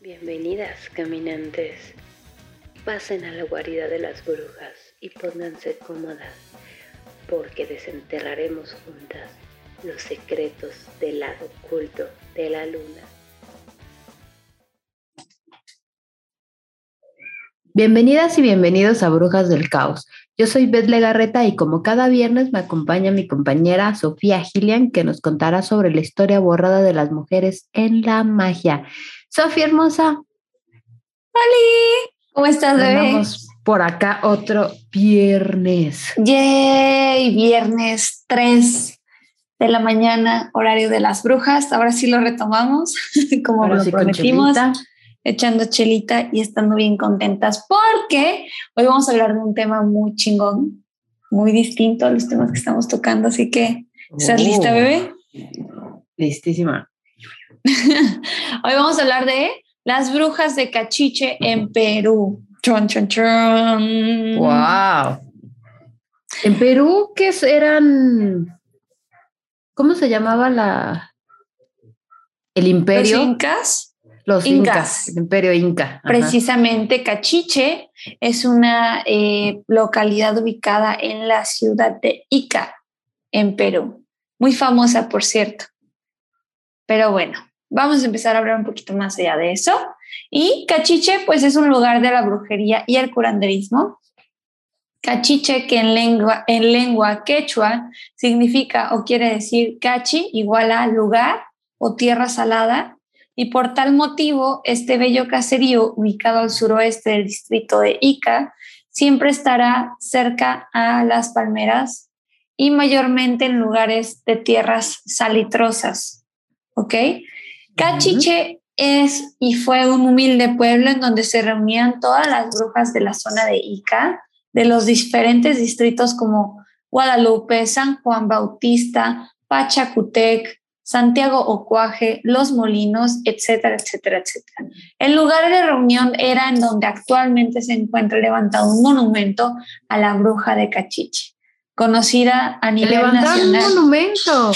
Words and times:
Bienvenidas, 0.00 0.88
caminantes. 0.90 1.92
Pasen 2.84 3.24
a 3.24 3.32
la 3.32 3.42
guarida 3.42 3.88
de 3.88 3.98
las 3.98 4.24
brujas 4.24 4.94
y 5.00 5.08
pónganse 5.10 5.76
cómodas, 5.76 6.34
porque 7.28 7.66
desenterraremos 7.66 8.74
juntas 8.84 9.28
los 9.82 10.00
secretos 10.00 10.86
del 11.00 11.18
lado 11.18 11.50
oculto 11.64 12.08
de 12.36 12.48
la 12.48 12.64
luna. 12.66 13.02
Bienvenidas 17.78 18.36
y 18.36 18.42
bienvenidos 18.42 19.04
a 19.04 19.08
Brujas 19.08 19.48
del 19.48 19.70
Caos. 19.70 20.08
Yo 20.36 20.48
soy 20.48 20.66
Beth 20.66 20.88
Legarreta 20.88 21.44
y 21.44 21.54
como 21.54 21.84
cada 21.84 22.08
viernes 22.08 22.50
me 22.50 22.58
acompaña 22.58 23.12
mi 23.12 23.28
compañera 23.28 23.94
Sofía 23.94 24.42
Gillian 24.42 24.90
que 24.90 25.04
nos 25.04 25.20
contará 25.20 25.62
sobre 25.62 25.94
la 25.94 26.00
historia 26.00 26.40
borrada 26.40 26.82
de 26.82 26.92
las 26.92 27.12
mujeres 27.12 27.68
en 27.72 28.02
la 28.02 28.24
magia. 28.24 28.82
Sofía 29.28 29.66
hermosa. 29.66 30.20
¡Holi! 31.30 32.10
¿Cómo 32.32 32.46
estás, 32.46 32.78
bebé? 32.78 33.22
por 33.62 33.82
acá 33.82 34.22
otro 34.24 34.72
viernes. 34.90 36.14
¡Yay! 36.16 37.32
Viernes 37.32 38.24
3 38.26 39.00
de 39.60 39.68
la 39.68 39.78
mañana, 39.78 40.50
horario 40.52 40.90
de 40.90 40.98
las 40.98 41.22
brujas. 41.22 41.72
Ahora 41.72 41.92
sí 41.92 42.08
lo 42.08 42.18
retomamos, 42.18 42.96
como 43.46 43.68
lo 43.68 43.84
prometimos, 43.84 44.56
echando 45.28 45.66
chelita 45.66 46.28
y 46.32 46.40
estando 46.40 46.74
bien 46.74 46.96
contentas, 46.96 47.66
porque 47.68 48.48
hoy 48.74 48.84
vamos 48.86 49.08
a 49.08 49.12
hablar 49.12 49.34
de 49.34 49.40
un 49.40 49.54
tema 49.54 49.82
muy 49.82 50.14
chingón, 50.14 50.84
muy 51.30 51.52
distinto 51.52 52.06
a 52.06 52.10
los 52.10 52.28
temas 52.28 52.50
que 52.50 52.58
estamos 52.58 52.88
tocando. 52.88 53.28
Así 53.28 53.50
que, 53.50 53.86
¿estás 54.16 54.42
lista, 54.42 54.70
oh. 54.70 54.74
bebé? 54.74 55.12
Listísima. 56.16 56.90
Hoy 57.64 58.72
vamos 58.74 58.98
a 58.98 59.02
hablar 59.02 59.26
de 59.26 59.50
las 59.84 60.12
brujas 60.12 60.56
de 60.56 60.70
Cachiche 60.70 61.36
en 61.40 61.70
Perú. 61.72 62.44
Chon, 62.62 62.88
chon, 62.88 63.08
chon. 63.08 64.36
Wow. 64.36 65.20
En 66.44 66.58
Perú, 66.58 67.12
¿qué 67.14 67.30
eran? 67.42 68.58
¿Cómo 69.74 69.94
se 69.94 70.08
llamaba 70.08 70.50
la 70.50 71.14
el 72.54 72.66
imperio? 72.66 73.18
Los 73.18 73.26
incas. 73.26 73.87
Los 74.28 74.46
incas, 74.46 75.08
el 75.08 75.18
imperio 75.18 75.52
inca. 75.52 76.00
Precisamente 76.04 77.02
Cachiche 77.02 77.90
es 78.20 78.44
una 78.44 79.02
eh, 79.06 79.62
localidad 79.66 80.36
ubicada 80.36 80.94
en 80.94 81.28
la 81.28 81.44
ciudad 81.44 82.00
de 82.00 82.26
Ica, 82.28 82.74
en 83.32 83.56
Perú. 83.56 84.04
Muy 84.38 84.52
famosa, 84.52 85.08
por 85.08 85.24
cierto. 85.24 85.64
Pero 86.86 87.10
bueno, 87.10 87.38
Vamos 87.70 88.02
a 88.02 88.06
empezar 88.06 88.34
a 88.34 88.38
hablar 88.38 88.56
un 88.56 88.64
poquito 88.64 88.94
más 88.94 89.18
allá 89.18 89.36
de 89.36 89.52
eso. 89.52 89.72
Y 90.30 90.64
Cachiche, 90.66 91.20
pues 91.26 91.42
es 91.42 91.56
un 91.56 91.68
lugar 91.68 92.00
de 92.00 92.10
la 92.10 92.22
brujería 92.22 92.84
y 92.86 92.96
el 92.96 93.10
curanderismo. 93.10 93.98
Cachiche, 95.02 95.66
que 95.66 95.78
en 95.78 95.94
lengua, 95.94 96.44
en 96.46 96.72
lengua 96.72 97.24
quechua 97.24 97.90
significa 98.16 98.94
o 98.94 99.04
quiere 99.04 99.32
decir 99.34 99.78
cachi, 99.80 100.28
igual 100.32 100.72
a 100.72 100.86
lugar 100.86 101.44
o 101.78 101.94
tierra 101.94 102.28
salada. 102.28 102.97
Y 103.40 103.50
por 103.52 103.72
tal 103.72 103.92
motivo, 103.92 104.62
este 104.64 104.98
bello 104.98 105.28
caserío, 105.28 105.94
ubicado 105.94 106.40
al 106.40 106.50
suroeste 106.50 107.10
del 107.10 107.26
distrito 107.26 107.78
de 107.78 107.96
Ica, 108.00 108.52
siempre 108.90 109.30
estará 109.30 109.94
cerca 110.00 110.68
a 110.72 111.04
las 111.04 111.28
palmeras 111.28 112.10
y 112.56 112.72
mayormente 112.72 113.44
en 113.44 113.60
lugares 113.60 114.24
de 114.24 114.34
tierras 114.34 115.02
salitrosas. 115.06 116.24
¿Ok? 116.74 116.94
Cachiche 117.76 118.60
es 118.76 119.36
y 119.38 119.54
fue 119.54 119.88
un 119.88 120.00
humilde 120.00 120.48
pueblo 120.56 120.90
en 120.90 120.98
donde 120.98 121.22
se 121.22 121.40
reunían 121.40 122.00
todas 122.00 122.26
las 122.26 122.48
brujas 122.58 122.92
de 122.92 123.02
la 123.02 123.14
zona 123.14 123.44
de 123.44 123.58
Ica, 123.62 124.20
de 124.52 124.64
los 124.64 124.84
diferentes 124.84 125.58
distritos 125.58 126.16
como 126.16 126.66
Guadalupe, 126.90 127.68
San 127.68 128.02
Juan 128.02 128.26
Bautista, 128.26 129.30
Pachacutec, 129.46 130.60
Santiago 130.88 131.38
Ocuaje, 131.38 132.22
Los 132.24 132.50
Molinos, 132.50 133.20
etcétera, 133.26 133.76
etcétera, 133.76 134.22
etcétera. 134.24 134.70
El 134.98 135.16
lugar 135.16 135.50
de 135.50 135.66
reunión 135.66 136.12
era 136.18 136.48
en 136.48 136.62
donde 136.62 136.86
actualmente 136.86 137.60
se 137.60 137.74
encuentra 137.74 138.18
levantado 138.18 138.72
un 138.72 138.82
monumento 138.82 139.54
a 139.90 139.98
la 139.98 140.14
bruja 140.14 140.56
de 140.56 140.70
Cachiche, 140.70 141.34
conocida 141.74 142.58
a 142.62 142.70
nivel 142.70 143.02
nacional. 143.12 143.64
un 143.64 143.74
monumento 143.74 144.52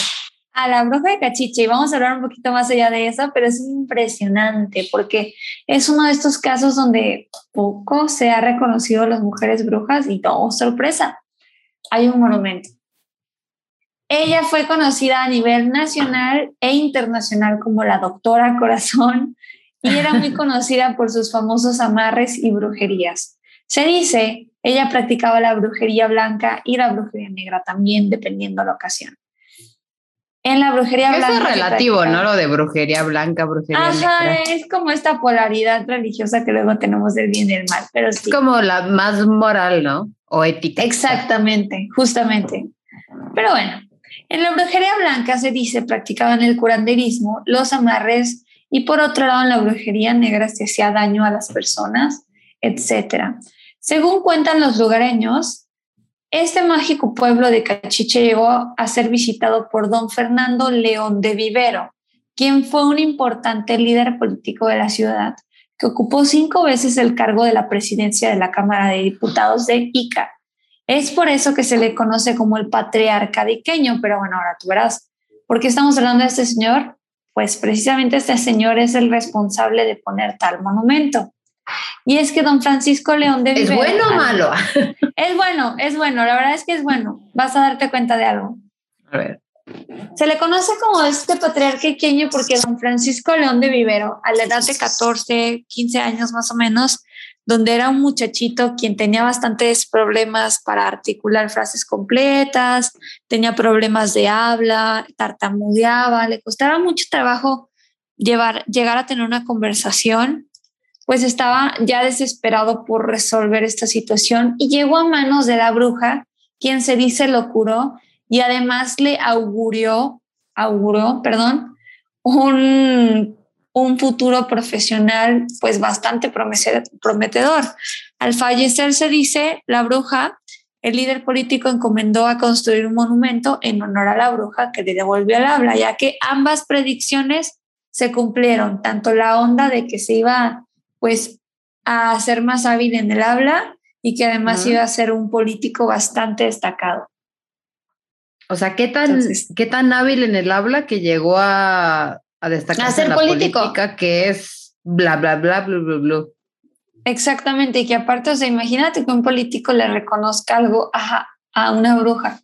a 0.55 0.69
la 0.69 0.85
bruja 0.85 1.11
de 1.11 1.19
Cachiche 1.19 1.65
y 1.65 1.67
vamos 1.67 1.93
a 1.93 1.97
hablar 1.97 2.17
un 2.17 2.23
poquito 2.23 2.51
más 2.51 2.71
allá 2.71 2.89
de 2.89 3.09
eso, 3.09 3.31
pero 3.35 3.47
es 3.47 3.61
impresionante 3.61 4.89
porque 4.91 5.35
es 5.67 5.91
uno 5.91 6.05
de 6.05 6.13
estos 6.13 6.39
casos 6.39 6.77
donde 6.77 7.29
poco 7.53 8.09
se 8.09 8.31
ha 8.31 8.41
reconocido 8.41 9.03
a 9.03 9.07
las 9.07 9.21
mujeres 9.21 9.67
brujas 9.67 10.09
y 10.09 10.19
todo, 10.23 10.51
sorpresa, 10.51 11.19
hay 11.91 12.09
un 12.09 12.19
monumento. 12.19 12.71
Ella 14.15 14.43
fue 14.43 14.67
conocida 14.67 15.25
a 15.25 15.29
nivel 15.29 15.71
nacional 15.71 16.51
e 16.61 16.73
internacional 16.73 17.59
como 17.59 17.83
la 17.83 17.97
doctora 17.97 18.57
corazón 18.59 19.39
y 19.81 19.97
era 19.97 20.13
muy 20.13 20.33
conocida 20.35 20.99
por 20.99 21.11
sus 21.11 21.33
famosos 21.33 21.81
amarres 21.81 22.37
y 22.37 22.51
brujerías. 22.51 23.39
Se 23.67 23.87
dice, 23.87 24.51
ella 24.63 24.91
practicaba 24.91 25.41
la 25.41 25.55
brujería 25.55 26.09
blanca 26.09 26.61
y 26.67 26.77
la 26.77 26.93
brujería 26.93 27.31
negra 27.31 27.63
también, 27.65 28.11
dependiendo 28.11 28.63
la 28.65 28.73
ocasión. 28.73 29.17
En 30.43 30.61
la 30.61 30.75
brujería 30.75 31.09
blanca. 31.09 31.29
Eso 31.29 31.49
es 31.49 31.55
relativo, 31.55 32.05
¿no? 32.05 32.23
Lo 32.23 32.37
de 32.37 32.49
brujería 32.49 33.05
blanca, 33.05 33.47
brujería 33.47 33.89
Ajá, 33.89 34.35
es 34.47 34.69
como 34.69 34.91
esta 34.91 35.23
polaridad 35.23 35.87
religiosa 35.89 36.45
que 36.45 36.53
luego 36.53 36.77
tenemos 36.77 37.15
del 37.15 37.31
bien 37.31 37.49
y 37.49 37.55
el 37.55 37.65
mal, 37.71 37.85
pero 37.95 38.13
sí. 38.13 38.29
Es 38.29 38.35
como 38.35 38.61
la 38.61 38.83
más 38.83 39.27
moral, 39.27 39.83
¿no? 39.83 40.11
O 40.27 40.45
ética. 40.45 40.83
Exactamente, 40.83 41.89
justamente. 41.97 42.67
Pero 43.35 43.53
bueno, 43.53 43.81
en 44.33 44.43
la 44.43 44.53
brujería 44.53 44.97
blanca 44.97 45.37
se 45.37 45.51
dice 45.51 45.83
practicaban 45.83 46.43
el 46.43 46.57
curanderismo, 46.57 47.43
los 47.45 47.75
amarres 47.75 48.47
y 48.71 48.87
por 48.87 48.99
otro 48.99 49.27
lado 49.27 49.43
en 49.43 49.51
la 49.51 49.59
brujería 49.59 50.15
negra 50.15 50.49
se 50.49 50.65
hacía 50.65 50.91
daño 50.91 51.23
a 51.23 51.31
las 51.31 51.53
personas, 51.53 52.25
etc. 52.63 53.37
Según 53.79 54.23
cuentan 54.23 54.59
los 54.59 54.79
lugareños, 54.79 55.67
este 56.31 56.63
mágico 56.63 57.13
pueblo 57.13 57.51
de 57.51 57.63
Cachiche 57.63 58.23
llegó 58.23 58.73
a 58.75 58.87
ser 58.87 59.11
visitado 59.11 59.69
por 59.71 59.91
don 59.91 60.09
Fernando 60.09 60.71
León 60.71 61.21
de 61.21 61.35
Vivero, 61.35 61.93
quien 62.35 62.65
fue 62.65 62.89
un 62.89 62.99
importante 62.99 63.77
líder 63.77 64.19
político 64.19 64.67
de 64.67 64.79
la 64.79 64.89
ciudad, 64.89 65.35
que 65.77 65.85
ocupó 65.85 66.25
cinco 66.25 66.63
veces 66.63 66.97
el 66.97 67.15
cargo 67.15 67.45
de 67.45 67.53
la 67.53 67.69
presidencia 67.69 68.31
de 68.31 68.37
la 68.37 68.51
Cámara 68.51 68.93
de 68.93 69.03
Diputados 69.03 69.67
de 69.67 69.91
Ica. 69.93 70.31
Es 70.87 71.11
por 71.11 71.29
eso 71.29 71.55
que 71.55 71.65
se 71.65 71.79
le 71.79 71.95
conoce 71.95 72.35
como 72.35 72.57
el 72.57 72.69
patriarca 72.69 73.45
diqueño, 73.45 73.99
pero 74.03 74.19
bueno, 74.19 74.37
ahora 74.37 74.57
tú 74.59 74.69
verás, 74.69 75.11
¿por 75.47 75.61
qué 75.61 75.69
estamos 75.69 75.97
hablando 75.97 76.23
de 76.23 76.29
este 76.29 76.47
señor? 76.47 76.97
Pues 77.33 77.57
precisamente 77.57 78.17
este 78.17 78.37
señor 78.37 78.79
es 78.79 78.95
el 78.95 79.11
responsable 79.11 79.85
de 79.85 79.97
poner 79.97 80.37
tal 80.39 80.63
monumento. 80.63 81.33
Y 82.05 82.19
es 82.19 82.33
que 82.33 82.43
don 82.43 82.61
Francisco 82.61 83.17
León 83.17 83.45
de 83.45 83.53
¿Es 83.53 83.75
bueno 83.75 84.09
o 84.11 84.15
malo? 84.15 84.51
Es 85.17 85.37
bueno, 85.37 85.77
es 85.79 85.97
bueno, 85.97 86.25
la 86.25 86.35
verdad 86.35 86.55
es 86.55 86.65
que 86.65 86.73
es 86.73 86.83
bueno. 86.83 87.21
Vas 87.35 87.55
a 87.55 87.61
darte 87.61 87.91
cuenta 87.91 88.17
de 88.17 88.25
algo. 88.25 88.57
A 89.11 89.19
ver. 89.19 89.41
Se 90.17 90.27
le 90.27 90.39
conoce 90.39 90.73
como 90.81 91.03
este 91.03 91.37
patriarca 91.37 91.81
pequeño 91.83 92.29
porque 92.31 92.59
don 92.61 92.79
Francisco 92.79 93.35
León 93.37 93.61
de 93.61 93.69
Vivero, 93.69 94.21
a 94.25 94.33
la 94.33 94.45
edad 94.45 94.65
de 94.65 94.77
14, 94.77 95.65
15 95.67 95.99
años 95.99 96.33
más 96.33 96.51
o 96.51 96.55
menos, 96.55 97.03
donde 97.45 97.75
era 97.75 97.89
un 97.89 98.01
muchachito 98.01 98.75
quien 98.77 98.97
tenía 98.97 99.23
bastantes 99.25 99.87
problemas 99.87 100.63
para 100.63 100.87
articular 100.87 101.51
frases 101.51 101.85
completas, 101.85 102.93
tenía 103.27 103.55
problemas 103.55 104.15
de 104.15 104.29
habla, 104.29 105.07
tartamudeaba, 105.17 106.29
le 106.29 106.41
costaba 106.41 106.79
mucho 106.79 107.07
trabajo 107.11 107.71
llevar, 108.17 108.65
llegar 108.67 108.99
a 108.99 109.07
tener 109.07 109.25
una 109.25 109.45
conversación 109.45 110.49
pues 111.07 111.23
estaba 111.23 111.75
ya 111.85 112.05
desesperado 112.05 112.85
por 112.85 113.07
resolver 113.07 113.65
esta 113.65 113.87
situación 113.87 114.55
y 114.59 114.69
llegó 114.69 114.97
a 114.97 115.05
manos 115.05 115.47
de 115.47 115.57
la 115.57 115.71
bruja, 115.73 116.27
quien 116.61 116.81
se 116.81 116.97
dice 116.97 117.29
lo 117.29 117.51
curó 117.51 117.95
y 118.33 118.41
además 118.41 118.99
le 118.99 119.19
augurió, 119.21 120.23
auguró, 120.55 121.21
perdón, 121.23 121.77
un, 122.23 123.37
un 123.75 123.99
futuro 123.99 124.47
profesional 124.47 125.47
pues 125.61 125.79
bastante 125.79 126.31
prometedor. 126.31 127.63
Al 128.19 128.33
fallecer 128.33 128.95
se 128.95 129.11
dice, 129.11 129.63
la 129.67 129.83
bruja, 129.83 130.41
el 130.81 130.97
líder 130.97 131.27
político 131.27 131.69
encomendó 131.69 132.27
a 132.27 132.39
construir 132.39 132.87
un 132.87 132.95
monumento 132.95 133.59
en 133.61 133.83
honor 133.83 134.09
a 134.09 134.17
la 134.17 134.31
bruja 134.31 134.73
que 134.73 134.83
le 134.83 134.95
devolvió 134.95 135.37
el 135.37 135.45
habla, 135.45 135.77
ya 135.77 135.99
que 135.99 136.17
ambas 136.27 136.65
predicciones 136.65 137.61
se 137.91 138.13
cumplieron, 138.13 138.81
tanto 138.81 139.15
la 139.15 139.41
onda 139.41 139.69
de 139.69 139.87
que 139.87 139.99
se 139.99 140.15
iba 140.15 140.65
pues 141.01 141.39
a 141.85 142.19
ser 142.19 142.41
más 142.41 142.65
hábil 142.65 142.95
en 142.95 143.13
el 143.13 143.23
habla 143.23 143.77
y 144.01 144.15
que 144.15 144.25
además 144.25 144.65
iba 144.65 144.83
a 144.83 144.89
ser 144.89 145.13
un 145.13 145.29
político 145.29 145.85
bastante 145.85 146.45
destacado. 146.45 147.12
O 148.53 148.57
sea, 148.57 148.77
¿qué 148.77 148.87
tan, 148.87 149.23
¿qué 149.57 149.65
tan 149.65 149.95
hábil 149.95 150.25
en 150.25 150.37
el 150.37 150.53
habla 150.53 150.87
que 150.87 151.01
llegó 151.01 151.39
a, 151.39 152.21
a 152.39 152.49
destacar 152.51 152.93
en 153.01 153.09
la 153.09 153.15
política, 153.15 153.97
que 153.97 154.29
es 154.29 154.77
bla, 154.83 155.17
bla, 155.17 155.37
bla, 155.37 155.63
bla, 155.63 155.79
bla, 155.79 155.97
bla. 155.97 156.25
Exactamente, 157.07 157.81
y 157.81 157.87
que 157.87 157.95
aparte, 157.95 158.29
o 158.29 158.37
sea, 158.37 158.47
imagínate 158.47 159.07
que 159.07 159.11
un 159.11 159.23
político 159.23 159.73
le 159.73 159.89
reconozca 159.89 160.59
algo 160.59 160.91
a, 160.93 161.29
a 161.55 161.73
una 161.73 161.99
bruja. 161.99 162.41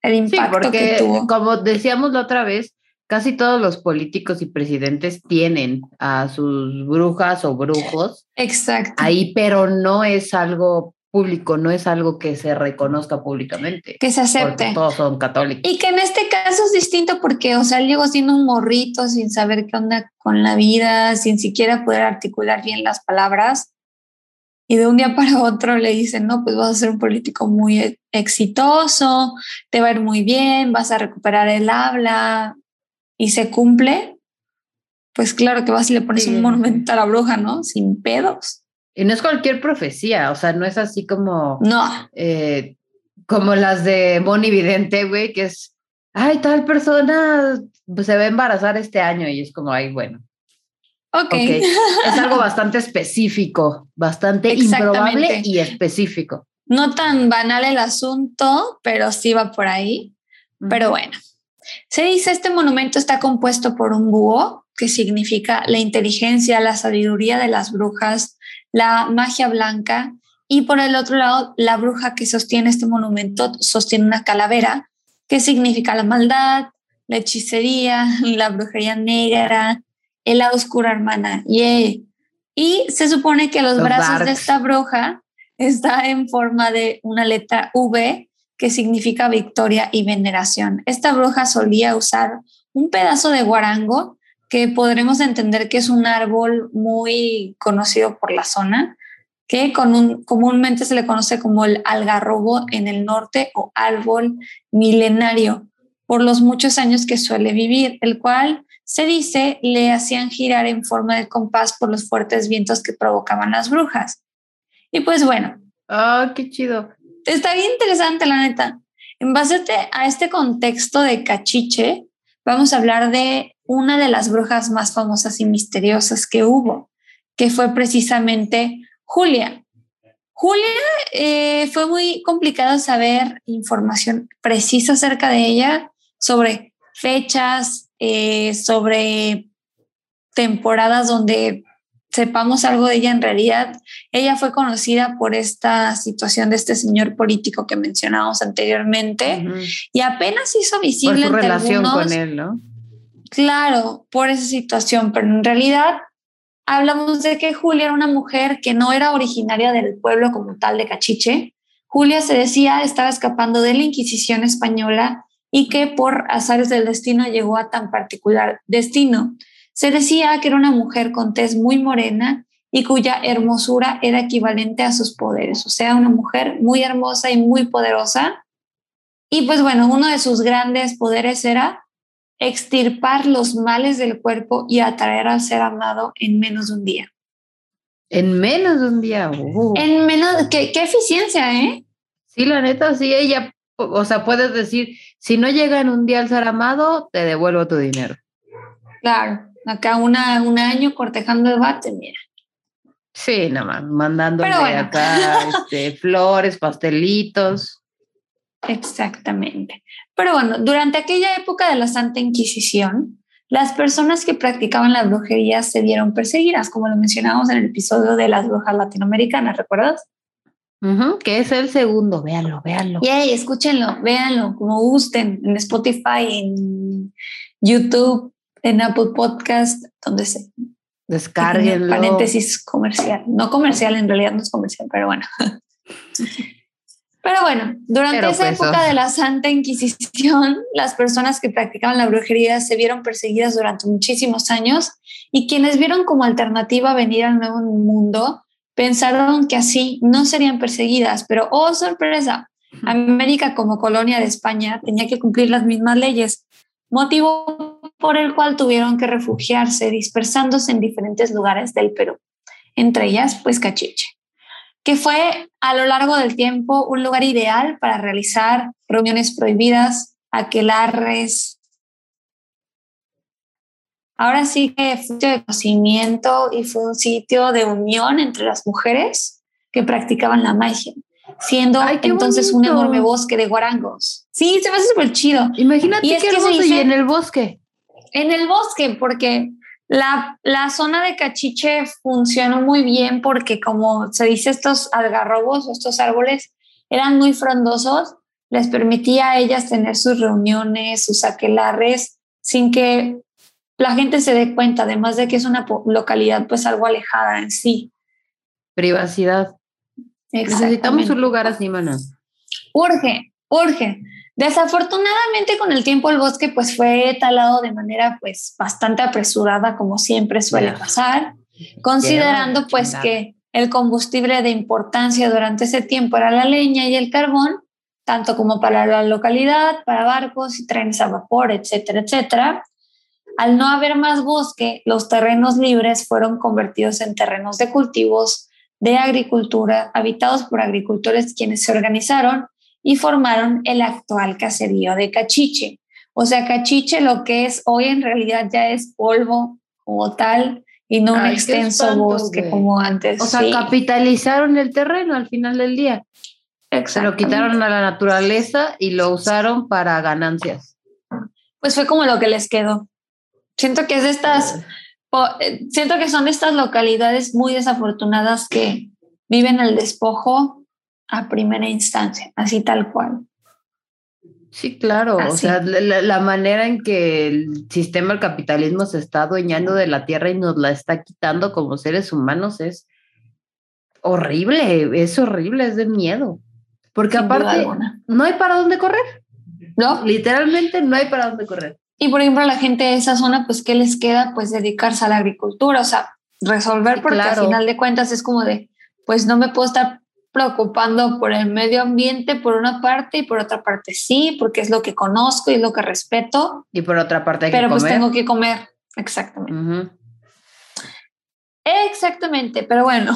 El 0.00 0.14
impacto 0.14 0.70
que 0.70 0.96
tuvo. 0.98 1.26
Como 1.26 1.58
decíamos 1.58 2.12
la 2.12 2.22
otra 2.22 2.42
vez, 2.42 2.74
casi 3.06 3.36
todos 3.36 3.60
los 3.60 3.76
políticos 3.76 4.40
y 4.40 4.46
presidentes 4.46 5.22
tienen 5.24 5.82
a 5.98 6.30
sus 6.30 6.86
brujas 6.86 7.44
o 7.44 7.54
brujos. 7.54 8.26
Exacto. 8.34 8.94
Ahí, 8.96 9.34
pero 9.34 9.68
no 9.68 10.04
es 10.04 10.32
algo 10.32 10.94
público, 11.14 11.56
no 11.58 11.70
es 11.70 11.86
algo 11.86 12.18
que 12.18 12.34
se 12.34 12.56
reconozca 12.56 13.22
públicamente. 13.22 13.96
Que 14.00 14.10
se 14.10 14.22
acepte. 14.22 14.72
Todos 14.74 14.94
son 14.94 15.16
católicos. 15.16 15.62
Y 15.62 15.78
que 15.78 15.86
en 15.86 16.00
este 16.00 16.22
caso 16.28 16.64
es 16.66 16.72
distinto 16.72 17.20
porque, 17.20 17.54
o 17.54 17.62
sea, 17.62 17.78
él 17.78 17.86
llegó 17.86 18.08
siendo 18.08 18.34
un 18.34 18.44
morrito 18.44 19.06
sin 19.06 19.30
saber 19.30 19.66
qué 19.66 19.76
onda 19.76 20.10
con 20.18 20.42
la 20.42 20.56
vida, 20.56 21.14
sin 21.14 21.38
siquiera 21.38 21.84
poder 21.84 22.02
articular 22.02 22.64
bien 22.64 22.82
las 22.82 23.04
palabras. 23.04 23.72
Y 24.66 24.74
de 24.74 24.88
un 24.88 24.96
día 24.96 25.14
para 25.14 25.40
otro 25.40 25.78
le 25.78 25.90
dicen, 25.90 26.26
no, 26.26 26.42
pues 26.42 26.56
vas 26.56 26.70
a 26.70 26.74
ser 26.74 26.90
un 26.90 26.98
político 26.98 27.46
muy 27.46 27.78
e-, 27.78 28.00
exitoso, 28.10 29.34
te 29.70 29.80
va 29.80 29.86
a 29.86 29.92
ir 29.92 30.00
muy 30.00 30.24
bien, 30.24 30.72
vas 30.72 30.90
a 30.90 30.98
recuperar 30.98 31.46
el 31.46 31.70
habla 31.70 32.56
y 33.16 33.30
se 33.30 33.50
cumple. 33.50 34.18
Pues 35.14 35.32
claro 35.32 35.64
que 35.64 35.70
vas 35.70 35.88
y 35.92 35.94
le 35.94 36.00
pones 36.00 36.26
un 36.26 36.42
monumento 36.42 36.92
a 36.92 36.96
la 36.96 37.04
bruja, 37.04 37.36
¿no? 37.36 37.62
Sin 37.62 38.02
pedos. 38.02 38.63
Y 38.94 39.04
no 39.04 39.12
es 39.12 39.22
cualquier 39.22 39.60
profecía, 39.60 40.30
o 40.30 40.34
sea, 40.34 40.52
no 40.52 40.64
es 40.64 40.78
así 40.78 41.06
como. 41.06 41.58
No. 41.62 42.08
Eh, 42.14 42.76
como 43.26 43.54
las 43.54 43.84
de 43.84 44.20
Bonnie 44.20 44.50
Vidente, 44.50 45.04
güey, 45.04 45.32
que 45.32 45.44
es. 45.44 45.74
Ay, 46.12 46.38
tal 46.38 46.64
persona 46.64 47.60
se 48.02 48.16
va 48.16 48.22
a 48.22 48.26
embarazar 48.26 48.76
este 48.76 49.00
año 49.00 49.28
y 49.28 49.40
es 49.40 49.52
como, 49.52 49.72
ay, 49.72 49.92
bueno. 49.92 50.20
Ok. 51.12 51.26
okay. 51.26 51.62
Es 52.06 52.18
algo 52.18 52.36
bastante 52.36 52.78
específico, 52.78 53.88
bastante 53.94 54.54
improbable 54.54 55.42
y 55.44 55.58
específico. 55.58 56.46
No 56.66 56.94
tan 56.94 57.28
banal 57.28 57.64
el 57.64 57.78
asunto, 57.78 58.80
pero 58.82 59.12
sí 59.12 59.34
va 59.34 59.50
por 59.50 59.66
ahí. 59.66 60.14
Pero 60.70 60.90
bueno, 60.90 61.12
se 61.88 62.04
dice 62.04 62.30
este 62.30 62.50
monumento 62.50 62.98
está 62.98 63.20
compuesto 63.20 63.76
por 63.76 63.92
un 63.92 64.10
búho, 64.10 64.66
que 64.76 64.88
significa 64.88 65.62
la 65.66 65.78
inteligencia, 65.78 66.60
la 66.60 66.76
sabiduría 66.76 67.38
de 67.38 67.48
las 67.48 67.70
brujas, 67.70 68.38
la 68.74 69.06
magia 69.06 69.46
blanca, 69.46 70.12
y 70.48 70.62
por 70.62 70.80
el 70.80 70.96
otro 70.96 71.16
lado, 71.16 71.54
la 71.56 71.76
bruja 71.76 72.16
que 72.16 72.26
sostiene 72.26 72.70
este 72.70 72.86
monumento 72.86 73.52
sostiene 73.60 74.04
una 74.04 74.24
calavera, 74.24 74.90
que 75.28 75.38
significa 75.38 75.94
la 75.94 76.02
maldad, 76.02 76.66
la 77.06 77.16
hechicería, 77.16 78.06
la 78.22 78.48
brujería 78.48 78.96
negra, 78.96 79.80
el 80.24 80.38
la 80.38 80.50
oscura 80.50 80.90
hermana. 80.90 81.44
Y 81.46 82.86
se 82.88 83.08
supone 83.08 83.48
que 83.48 83.62
los, 83.62 83.80
brazos 83.80 84.24
de 84.24 84.32
esta 84.32 84.58
bruja 84.58 85.22
está 85.56 86.08
en 86.08 86.28
forma 86.28 86.72
de 86.72 86.98
una 87.04 87.24
letra 87.24 87.70
V 87.74 88.28
que 88.56 88.70
significa 88.70 89.28
victoria 89.28 89.88
y 89.92 90.04
veneración. 90.04 90.82
Esta 90.86 91.12
bruja 91.12 91.46
solía 91.46 91.94
usar 91.94 92.40
un 92.72 92.90
pedazo 92.90 93.30
de 93.30 93.42
guarango 93.42 94.18
que 94.54 94.68
podremos 94.68 95.18
entender 95.18 95.68
que 95.68 95.78
es 95.78 95.88
un 95.88 96.06
árbol 96.06 96.70
muy 96.72 97.56
conocido 97.58 98.20
por 98.20 98.30
la 98.30 98.44
zona, 98.44 98.96
que 99.48 99.72
con 99.72 99.96
un, 99.96 100.22
comúnmente 100.22 100.84
se 100.84 100.94
le 100.94 101.06
conoce 101.06 101.40
como 101.40 101.64
el 101.64 101.82
algarrobo 101.84 102.64
en 102.70 102.86
el 102.86 103.04
norte 103.04 103.50
o 103.56 103.72
árbol 103.74 104.38
milenario, 104.70 105.66
por 106.06 106.22
los 106.22 106.40
muchos 106.40 106.78
años 106.78 107.04
que 107.04 107.18
suele 107.18 107.52
vivir, 107.52 107.98
el 108.00 108.20
cual 108.20 108.64
se 108.84 109.06
dice 109.06 109.58
le 109.60 109.90
hacían 109.90 110.30
girar 110.30 110.66
en 110.66 110.84
forma 110.84 111.16
de 111.16 111.28
compás 111.28 111.76
por 111.76 111.90
los 111.90 112.08
fuertes 112.08 112.48
vientos 112.48 112.80
que 112.80 112.92
provocaban 112.92 113.50
las 113.50 113.70
brujas. 113.70 114.22
Y 114.92 115.00
pues 115.00 115.24
bueno. 115.24 115.60
Ah, 115.88 116.32
qué 116.36 116.48
chido. 116.48 116.90
Está 117.26 117.54
bien 117.54 117.72
interesante, 117.72 118.24
la 118.24 118.40
neta. 118.46 118.78
En 119.18 119.32
base 119.32 119.64
a 119.90 120.06
este 120.06 120.30
contexto 120.30 121.00
de 121.00 121.24
cachiche, 121.24 122.04
vamos 122.44 122.72
a 122.72 122.76
hablar 122.76 123.10
de 123.10 123.53
una 123.64 123.98
de 123.98 124.08
las 124.08 124.30
brujas 124.30 124.70
más 124.70 124.92
famosas 124.92 125.40
y 125.40 125.44
misteriosas 125.44 126.26
que 126.26 126.44
hubo, 126.44 126.90
que 127.36 127.50
fue 127.50 127.74
precisamente 127.74 128.80
Julia. 129.04 129.64
Julia 130.32 130.64
eh, 131.12 131.70
fue 131.72 131.86
muy 131.86 132.22
complicado 132.22 132.78
saber 132.78 133.40
información 133.46 134.28
precisa 134.40 134.94
acerca 134.94 135.30
de 135.30 135.46
ella, 135.46 135.92
sobre 136.18 136.74
fechas, 136.94 137.90
eh, 137.98 138.54
sobre 138.54 139.48
temporadas 140.34 141.08
donde 141.08 141.62
sepamos 142.10 142.64
algo 142.64 142.86
de 142.86 142.96
ella 142.96 143.10
en 143.10 143.22
realidad. 143.22 143.80
Ella 144.12 144.36
fue 144.36 144.52
conocida 144.52 145.16
por 145.18 145.34
esta 145.34 145.94
situación 145.96 146.50
de 146.50 146.56
este 146.56 146.76
señor 146.76 147.16
político 147.16 147.66
que 147.66 147.76
mencionamos 147.76 148.42
anteriormente 148.42 149.46
y 149.92 150.00
apenas 150.00 150.54
hizo 150.54 150.80
visible 150.80 151.22
por 151.22 151.30
su 151.30 151.36
relación 151.36 151.84
con 151.84 152.12
él, 152.12 152.36
¿no? 152.36 152.60
Claro, 153.34 154.06
por 154.12 154.30
esa 154.30 154.44
situación, 154.44 155.10
pero 155.10 155.26
en 155.26 155.42
realidad 155.42 155.96
hablamos 156.66 157.22
de 157.24 157.36
que 157.36 157.52
Julia 157.52 157.86
era 157.86 157.92
una 157.92 158.06
mujer 158.06 158.60
que 158.62 158.74
no 158.74 158.92
era 158.92 159.12
originaria 159.12 159.72
del 159.72 159.98
pueblo 159.98 160.30
como 160.30 160.56
tal 160.56 160.78
de 160.78 160.86
Cachiche. 160.86 161.54
Julia 161.88 162.20
se 162.20 162.34
decía 162.34 162.82
estaba 162.82 163.08
escapando 163.08 163.60
de 163.60 163.74
la 163.74 163.82
Inquisición 163.82 164.44
española 164.44 165.24
y 165.50 165.68
que 165.68 165.88
por 165.88 166.26
azares 166.28 166.68
del 166.68 166.84
destino 166.84 167.26
llegó 167.26 167.56
a 167.56 167.70
tan 167.70 167.90
particular 167.90 168.60
destino. 168.68 169.34
Se 169.72 169.90
decía 169.90 170.38
que 170.40 170.48
era 170.48 170.56
una 170.56 170.70
mujer 170.70 171.10
con 171.10 171.34
tez 171.34 171.56
muy 171.56 171.82
morena 171.82 172.46
y 172.70 172.84
cuya 172.84 173.20
hermosura 173.20 173.98
era 174.00 174.20
equivalente 174.20 174.84
a 174.84 174.92
sus 174.92 175.16
poderes, 175.16 175.66
o 175.66 175.70
sea, 175.70 175.96
una 175.96 176.08
mujer 176.08 176.58
muy 176.60 176.84
hermosa 176.84 177.32
y 177.32 177.36
muy 177.36 177.66
poderosa. 177.66 178.44
Y 179.28 179.42
pues 179.46 179.60
bueno, 179.60 179.88
uno 179.92 180.06
de 180.06 180.20
sus 180.20 180.42
grandes 180.42 180.96
poderes 180.96 181.44
era 181.44 181.83
extirpar 182.38 183.26
los 183.26 183.54
males 183.54 183.98
del 183.98 184.20
cuerpo 184.20 184.66
y 184.68 184.80
atraer 184.80 185.28
al 185.28 185.40
ser 185.40 185.62
amado 185.62 186.12
en 186.16 186.38
menos 186.38 186.68
de 186.68 186.74
un 186.74 186.84
día. 186.84 187.12
En 188.10 188.38
menos 188.38 188.80
de 188.80 188.88
un 188.88 189.00
día. 189.00 189.30
Uh. 189.30 189.74
En 189.76 190.06
menos, 190.06 190.48
¿qué, 190.50 190.72
qué 190.72 190.82
eficiencia, 190.82 191.52
¿eh? 191.54 191.84
Sí, 192.26 192.44
la 192.44 192.60
neta, 192.60 192.94
sí, 192.94 193.14
ella, 193.14 193.54
o 193.76 194.04
sea, 194.04 194.24
puedes 194.24 194.52
decir, 194.52 194.98
si 195.18 195.38
no 195.38 195.48
llega 195.48 195.80
en 195.80 195.88
un 195.88 196.04
día 196.04 196.20
al 196.20 196.28
ser 196.28 196.46
amado, 196.46 197.08
te 197.12 197.24
devuelvo 197.24 197.66
tu 197.68 197.76
dinero. 197.76 198.16
Claro, 199.00 199.46
acá 199.66 199.96
una, 199.96 200.42
un 200.42 200.58
año 200.58 200.94
cortejando 200.94 201.50
el 201.50 201.60
bate, 201.60 201.92
mira. 201.92 202.18
Sí, 203.12 203.48
nada 203.50 203.66
más, 203.66 203.84
mandándole 203.84 204.50
acá 204.52 205.48
este, 205.48 205.92
flores, 206.00 206.58
pastelitos. 206.58 207.82
Exactamente. 208.66 209.84
Pero 210.14 210.32
bueno, 210.32 210.58
durante 210.58 210.98
aquella 210.98 211.34
época 211.36 211.70
de 211.70 211.76
la 211.76 211.88
Santa 211.88 212.20
Inquisición, 212.20 213.18
las 213.48 213.72
personas 213.72 214.24
que 214.24 214.34
practicaban 214.34 214.92
la 214.92 215.04
brujería 215.04 215.62
se 215.62 215.82
vieron 215.82 216.14
perseguidas, 216.14 216.70
como 216.70 216.88
lo 216.88 216.96
mencionamos 216.96 217.50
en 217.50 217.58
el 217.58 217.64
episodio 217.66 218.16
de 218.16 218.28
las 218.28 218.48
brujas 218.48 218.74
latinoamericanas, 218.74 219.56
¿recuerdas? 219.56 220.04
que 221.24 221.38
es 221.38 221.50
el 221.50 221.70
segundo, 221.70 222.22
véanlo, 222.22 222.60
véanlo. 222.62 223.00
Yay, 223.02 223.32
escúchenlo, 223.32 224.02
véanlo, 224.02 224.54
como 224.54 224.78
gusten, 224.80 225.40
en 225.42 225.56
Spotify, 225.56 226.26
en 226.28 227.14
YouTube, 227.62 228.34
en 228.62 228.82
Apple 228.82 229.12
Podcast, 229.14 229.82
donde 230.04 230.26
se... 230.26 230.50
Descarguenlo. 231.08 231.88
Paréntesis 231.88 232.62
comercial. 232.62 233.24
No 233.26 233.50
comercial, 233.50 233.96
en 233.96 234.08
realidad 234.08 234.32
no 234.32 234.42
es 234.42 234.50
comercial, 234.50 234.88
pero 234.90 235.06
bueno. 235.06 235.24
Pero 237.24 237.40
bueno, 237.40 237.74
durante 237.88 238.18
esa 238.18 238.48
pues, 238.50 238.60
época 238.60 238.84
de 238.86 238.92
la 238.92 239.08
Santa 239.08 239.48
Inquisición, 239.48 240.58
las 240.74 240.94
personas 240.94 241.40
que 241.40 241.48
practicaban 241.48 241.96
la 241.96 242.06
brujería 242.06 242.60
se 242.60 242.76
vieron 242.76 243.02
perseguidas 243.02 243.56
durante 243.56 243.86
muchísimos 243.86 244.50
años 244.50 244.92
y 245.32 245.48
quienes 245.48 245.78
vieron 245.78 246.04
como 246.04 246.24
alternativa 246.24 246.92
venir 246.92 247.24
al 247.24 247.38
nuevo 247.38 247.60
mundo 247.62 248.42
pensaron 248.74 249.46
que 249.46 249.56
así 249.56 250.00
no 250.02 250.26
serían 250.26 250.58
perseguidas, 250.58 251.24
pero 251.26 251.48
oh 251.50 251.72
sorpresa, 251.72 252.50
América 252.82 253.54
como 253.54 253.78
colonia 253.78 254.18
de 254.18 254.26
España 254.26 254.82
tenía 254.84 255.06
que 255.06 255.18
cumplir 255.18 255.48
las 255.48 255.64
mismas 255.64 255.96
leyes, 255.96 256.44
motivo 256.90 257.80
por 257.98 258.18
el 258.18 258.34
cual 258.34 258.56
tuvieron 258.56 258.98
que 258.98 259.06
refugiarse 259.06 259.90
dispersándose 259.90 260.72
en 260.72 260.80
diferentes 260.80 261.30
lugares 261.30 261.72
del 261.72 261.92
Perú, 261.92 262.18
entre 262.76 263.06
ellas 263.06 263.40
pues 263.42 263.60
Cachiche 263.60 264.13
que 264.84 264.96
fue 264.96 265.48
a 265.60 265.74
lo 265.74 265.86
largo 265.86 266.16
del 266.16 266.36
tiempo 266.36 266.86
un 266.86 267.02
lugar 267.02 267.24
ideal 267.24 267.78
para 267.80 267.98
realizar 267.98 268.70
reuniones 268.86 269.34
prohibidas, 269.34 270.14
aquelarres. 270.30 271.58
Ahora 274.16 274.44
sí 274.44 274.74
que 274.74 274.98
fue 274.98 275.14
un 275.14 275.20
sitio 275.20 275.30
de 275.30 275.44
conocimiento 275.44 276.50
y 276.52 276.64
fue 276.64 276.86
un 276.86 276.94
sitio 276.94 277.52
de 277.52 277.64
unión 277.64 278.20
entre 278.20 278.44
las 278.44 278.66
mujeres 278.66 279.42
que 279.72 279.82
practicaban 279.82 280.44
la 280.44 280.54
magia, 280.54 280.92
siendo 281.40 281.80
entonces 282.02 282.52
un 282.52 282.64
enorme 282.64 283.00
bosque 283.00 283.36
de 283.36 283.48
guarangos. 283.48 284.28
Sí, 284.30 284.60
se 284.62 284.70
me 284.70 284.76
hace 284.76 284.88
súper 284.88 285.12
chido. 285.12 285.48
Imagínate 285.56 286.06
qué 286.06 286.28
hermoso 286.28 286.62
y 286.62 286.74
en 286.74 286.92
el 286.92 287.04
bosque. 287.04 287.58
En 288.12 288.30
el 288.30 288.46
bosque, 288.46 288.96
porque 289.00 289.50
La, 289.88 290.38
la, 290.42 290.70
zona 290.70 291.04
de 291.04 291.16
Cachiche 291.16 291.84
funcionó 292.02 292.62
muy 292.62 292.82
bien 292.82 293.20
porque, 293.20 293.60
como 293.60 294.12
se 294.12 294.24
dice, 294.24 294.50
estos 294.50 294.88
algarrobos, 294.92 295.68
estos 295.68 296.00
árboles, 296.00 296.54
eran 296.88 297.18
muy 297.18 297.32
frondosos, 297.34 298.14
les 298.50 298.68
permitía 298.68 299.32
a 299.32 299.38
ellas 299.38 299.68
tener 299.68 299.96
sus 299.96 300.20
reuniones, 300.20 301.04
sus 301.04 301.24
aquelarres, 301.24 302.18
sin 302.40 302.70
que 302.70 303.20
la 303.76 303.94
gente 303.94 304.20
se 304.20 304.34
dé 304.34 304.54
cuenta, 304.54 304.84
además 304.84 305.16
de 305.16 305.28
que 305.28 305.36
es 305.36 305.44
una 305.44 305.66
localidad 305.86 306.46
pues 306.46 306.64
algo 306.66 306.86
alejada 306.86 307.40
en 307.40 307.50
sí. 307.50 307.92
Privacidad. 308.74 309.56
Necesitamos 310.32 311.10
un 311.10 311.20
lugar 311.20 311.46
así, 311.46 311.68
mana. 311.68 311.96
Urge, 312.72 313.32
urge. 313.48 314.02
Desafortunadamente 314.36 315.58
con 315.58 315.70
el 315.70 315.84
tiempo 315.84 316.10
el 316.10 316.18
bosque 316.18 316.48
pues 316.48 316.76
fue 316.76 317.16
talado 317.20 317.60
de 317.60 317.72
manera 317.72 318.18
pues 318.20 318.54
bastante 318.58 319.02
apresurada 319.02 319.76
como 319.76 319.96
siempre 319.96 320.42
suele 320.42 320.72
pasar, 320.72 321.34
considerando 321.82 322.66
pues 322.66 322.96
que 322.96 323.36
el 323.52 323.70
combustible 323.70 324.42
de 324.42 324.50
importancia 324.50 325.30
durante 325.30 325.64
ese 325.64 325.82
tiempo 325.82 326.16
era 326.16 326.32
la 326.32 326.44
leña 326.46 326.88
y 326.88 326.96
el 326.96 327.10
carbón, 327.10 327.60
tanto 328.04 328.36
como 328.36 328.60
para 328.60 328.84
la 328.86 329.04
localidad, 329.04 329.84
para 329.86 330.04
barcos 330.04 330.58
y 330.58 330.66
trenes 330.66 331.00
a 331.00 331.06
vapor, 331.06 331.52
etcétera, 331.52 332.00
etcétera. 332.00 332.64
Al 333.36 333.56
no 333.56 333.68
haber 333.68 333.96
más 333.96 334.24
bosque, 334.24 334.82
los 334.84 335.08
terrenos 335.08 335.56
libres 335.56 336.08
fueron 336.08 336.38
convertidos 336.38 337.00
en 337.00 337.14
terrenos 337.14 337.56
de 337.58 337.70
cultivos, 337.70 338.48
de 338.80 338.96
agricultura, 338.96 339.92
habitados 339.94 340.42
por 340.44 340.60
agricultores 340.60 341.34
quienes 341.34 341.62
se 341.62 341.70
organizaron 341.70 342.48
y 342.84 342.96
formaron 342.96 343.62
el 343.64 343.82
actual 343.82 344.36
caserío 344.36 344.94
de 344.94 345.10
Cachiche. 345.10 345.80
O 346.12 346.26
sea, 346.26 346.46
Cachiche 346.46 347.00
lo 347.00 347.24
que 347.24 347.46
es 347.46 347.62
hoy 347.64 347.86
en 347.86 348.02
realidad 348.02 348.48
ya 348.52 348.68
es 348.68 348.94
polvo 348.94 349.58
como 349.78 350.14
tal 350.14 350.64
y 350.86 351.00
no 351.00 351.14
un 351.14 351.26
extenso 351.26 351.96
bosque 351.96 352.50
como 352.50 352.78
antes. 352.78 353.20
O 353.20 353.26
sea, 353.26 353.40
capitalizaron 353.50 354.58
el 354.58 354.72
terreno 354.72 355.14
al 355.14 355.28
final 355.28 355.56
del 355.56 355.74
día. 355.74 356.04
Se 356.86 357.00
lo 357.00 357.16
quitaron 357.16 357.62
a 357.62 357.68
la 357.68 357.80
naturaleza 357.80 358.76
y 358.78 358.90
lo 358.90 359.10
usaron 359.10 359.66
para 359.66 360.00
ganancias. 360.02 360.76
Pues 361.60 361.74
fue 361.74 361.86
como 361.86 362.04
lo 362.04 362.18
que 362.18 362.28
les 362.28 362.48
quedó. 362.48 362.88
Siento 363.56 363.86
que 363.86 363.94
es 363.94 364.02
de 364.02 364.10
estas, 364.10 364.60
eh, 365.40 365.66
siento 365.70 365.98
que 365.98 366.10
son 366.10 366.26
de 366.26 366.32
estas 366.32 366.52
localidades 366.52 367.34
muy 367.34 367.54
desafortunadas 367.54 368.48
que 368.48 368.90
viven 369.28 369.60
el 369.60 369.76
despojo 369.76 370.63
a 371.08 371.28
primera 371.28 371.68
instancia, 371.68 372.32
así 372.36 372.62
tal 372.62 372.92
cual. 372.92 373.20
Sí, 374.50 374.78
claro, 374.78 375.16
o 375.16 375.36
sea, 375.36 375.60
la, 375.62 376.20
manera 376.20 376.68
en 376.68 376.80
que 376.80 377.26
el 377.26 377.66
sistema 377.70 378.10
del 378.10 378.20
capitalismo 378.20 378.86
se 378.86 378.98
está 378.98 379.22
adueñando 379.22 379.74
de 379.74 379.88
la 379.88 380.06
tierra 380.06 380.30
y 380.30 380.38
nos 380.38 380.56
la 380.56 380.70
está 380.70 381.02
quitando 381.02 381.52
como 381.52 381.76
seres 381.76 382.12
humanos 382.12 382.60
es 382.60 382.86
horrible, 384.00 385.02
es 385.02 385.18
horrible, 385.18 385.66
es 385.66 385.74
de 385.74 385.86
miedo. 385.86 386.38
Porque 386.92 387.18
aparte, 387.18 387.66
no 388.06 388.22
hay 388.22 388.34
para 388.34 388.58
dónde 388.58 388.78
correr. 388.78 389.24
No. 389.76 390.04
Literalmente 390.04 390.80
no 390.82 390.94
hay 390.94 391.06
para 391.06 391.30
dónde 391.30 391.46
correr. 391.46 391.80
Y 391.98 392.08
por 392.08 392.20
ejemplo, 392.20 392.44
a 392.44 392.46
la 392.46 392.56
gente 392.56 392.84
de 392.84 392.94
esa 392.94 393.16
zona, 393.16 393.46
pues, 393.46 393.64
¿qué 393.64 393.74
les 393.74 393.98
queda? 393.98 394.32
Pues 394.36 394.52
dedicarse 394.52 395.04
a 395.04 395.08
la 395.08 395.16
agricultura, 395.16 395.80
o 395.80 395.84
sea, 395.84 396.10
resolver, 396.40 397.02
porque 397.02 397.20
al 397.20 397.44
final 397.44 397.66
de 397.66 397.76
cuentas 397.76 398.12
es 398.12 398.22
como 398.22 398.44
de, 398.44 398.70
pues 399.04 399.26
no 399.26 399.36
me 399.36 399.48
puedo 399.48 399.66
estar 399.66 400.00
preocupando 400.34 401.20
por 401.20 401.32
el 401.32 401.48
medio 401.50 401.80
ambiente 401.80 402.34
por 402.34 402.56
una 402.56 402.80
parte 402.80 403.18
y 403.18 403.22
por 403.22 403.38
otra 403.38 403.62
parte 403.62 403.94
sí, 403.94 404.36
porque 404.38 404.60
es 404.60 404.68
lo 404.68 404.82
que 404.82 404.92
conozco 404.92 405.52
y 405.52 405.54
es 405.54 405.60
lo 405.60 405.72
que 405.72 405.80
respeto. 405.80 406.66
Y 406.72 406.82
por 406.82 406.98
otra 406.98 407.24
parte 407.24 407.46
hay 407.46 407.52
Pero 407.52 407.68
pues 407.70 407.84
tengo 407.84 408.10
que 408.10 408.24
comer, 408.24 408.68
exactamente. 408.96 409.92
Exactamente, 411.64 412.64
pero 412.64 412.82
bueno, 412.82 413.14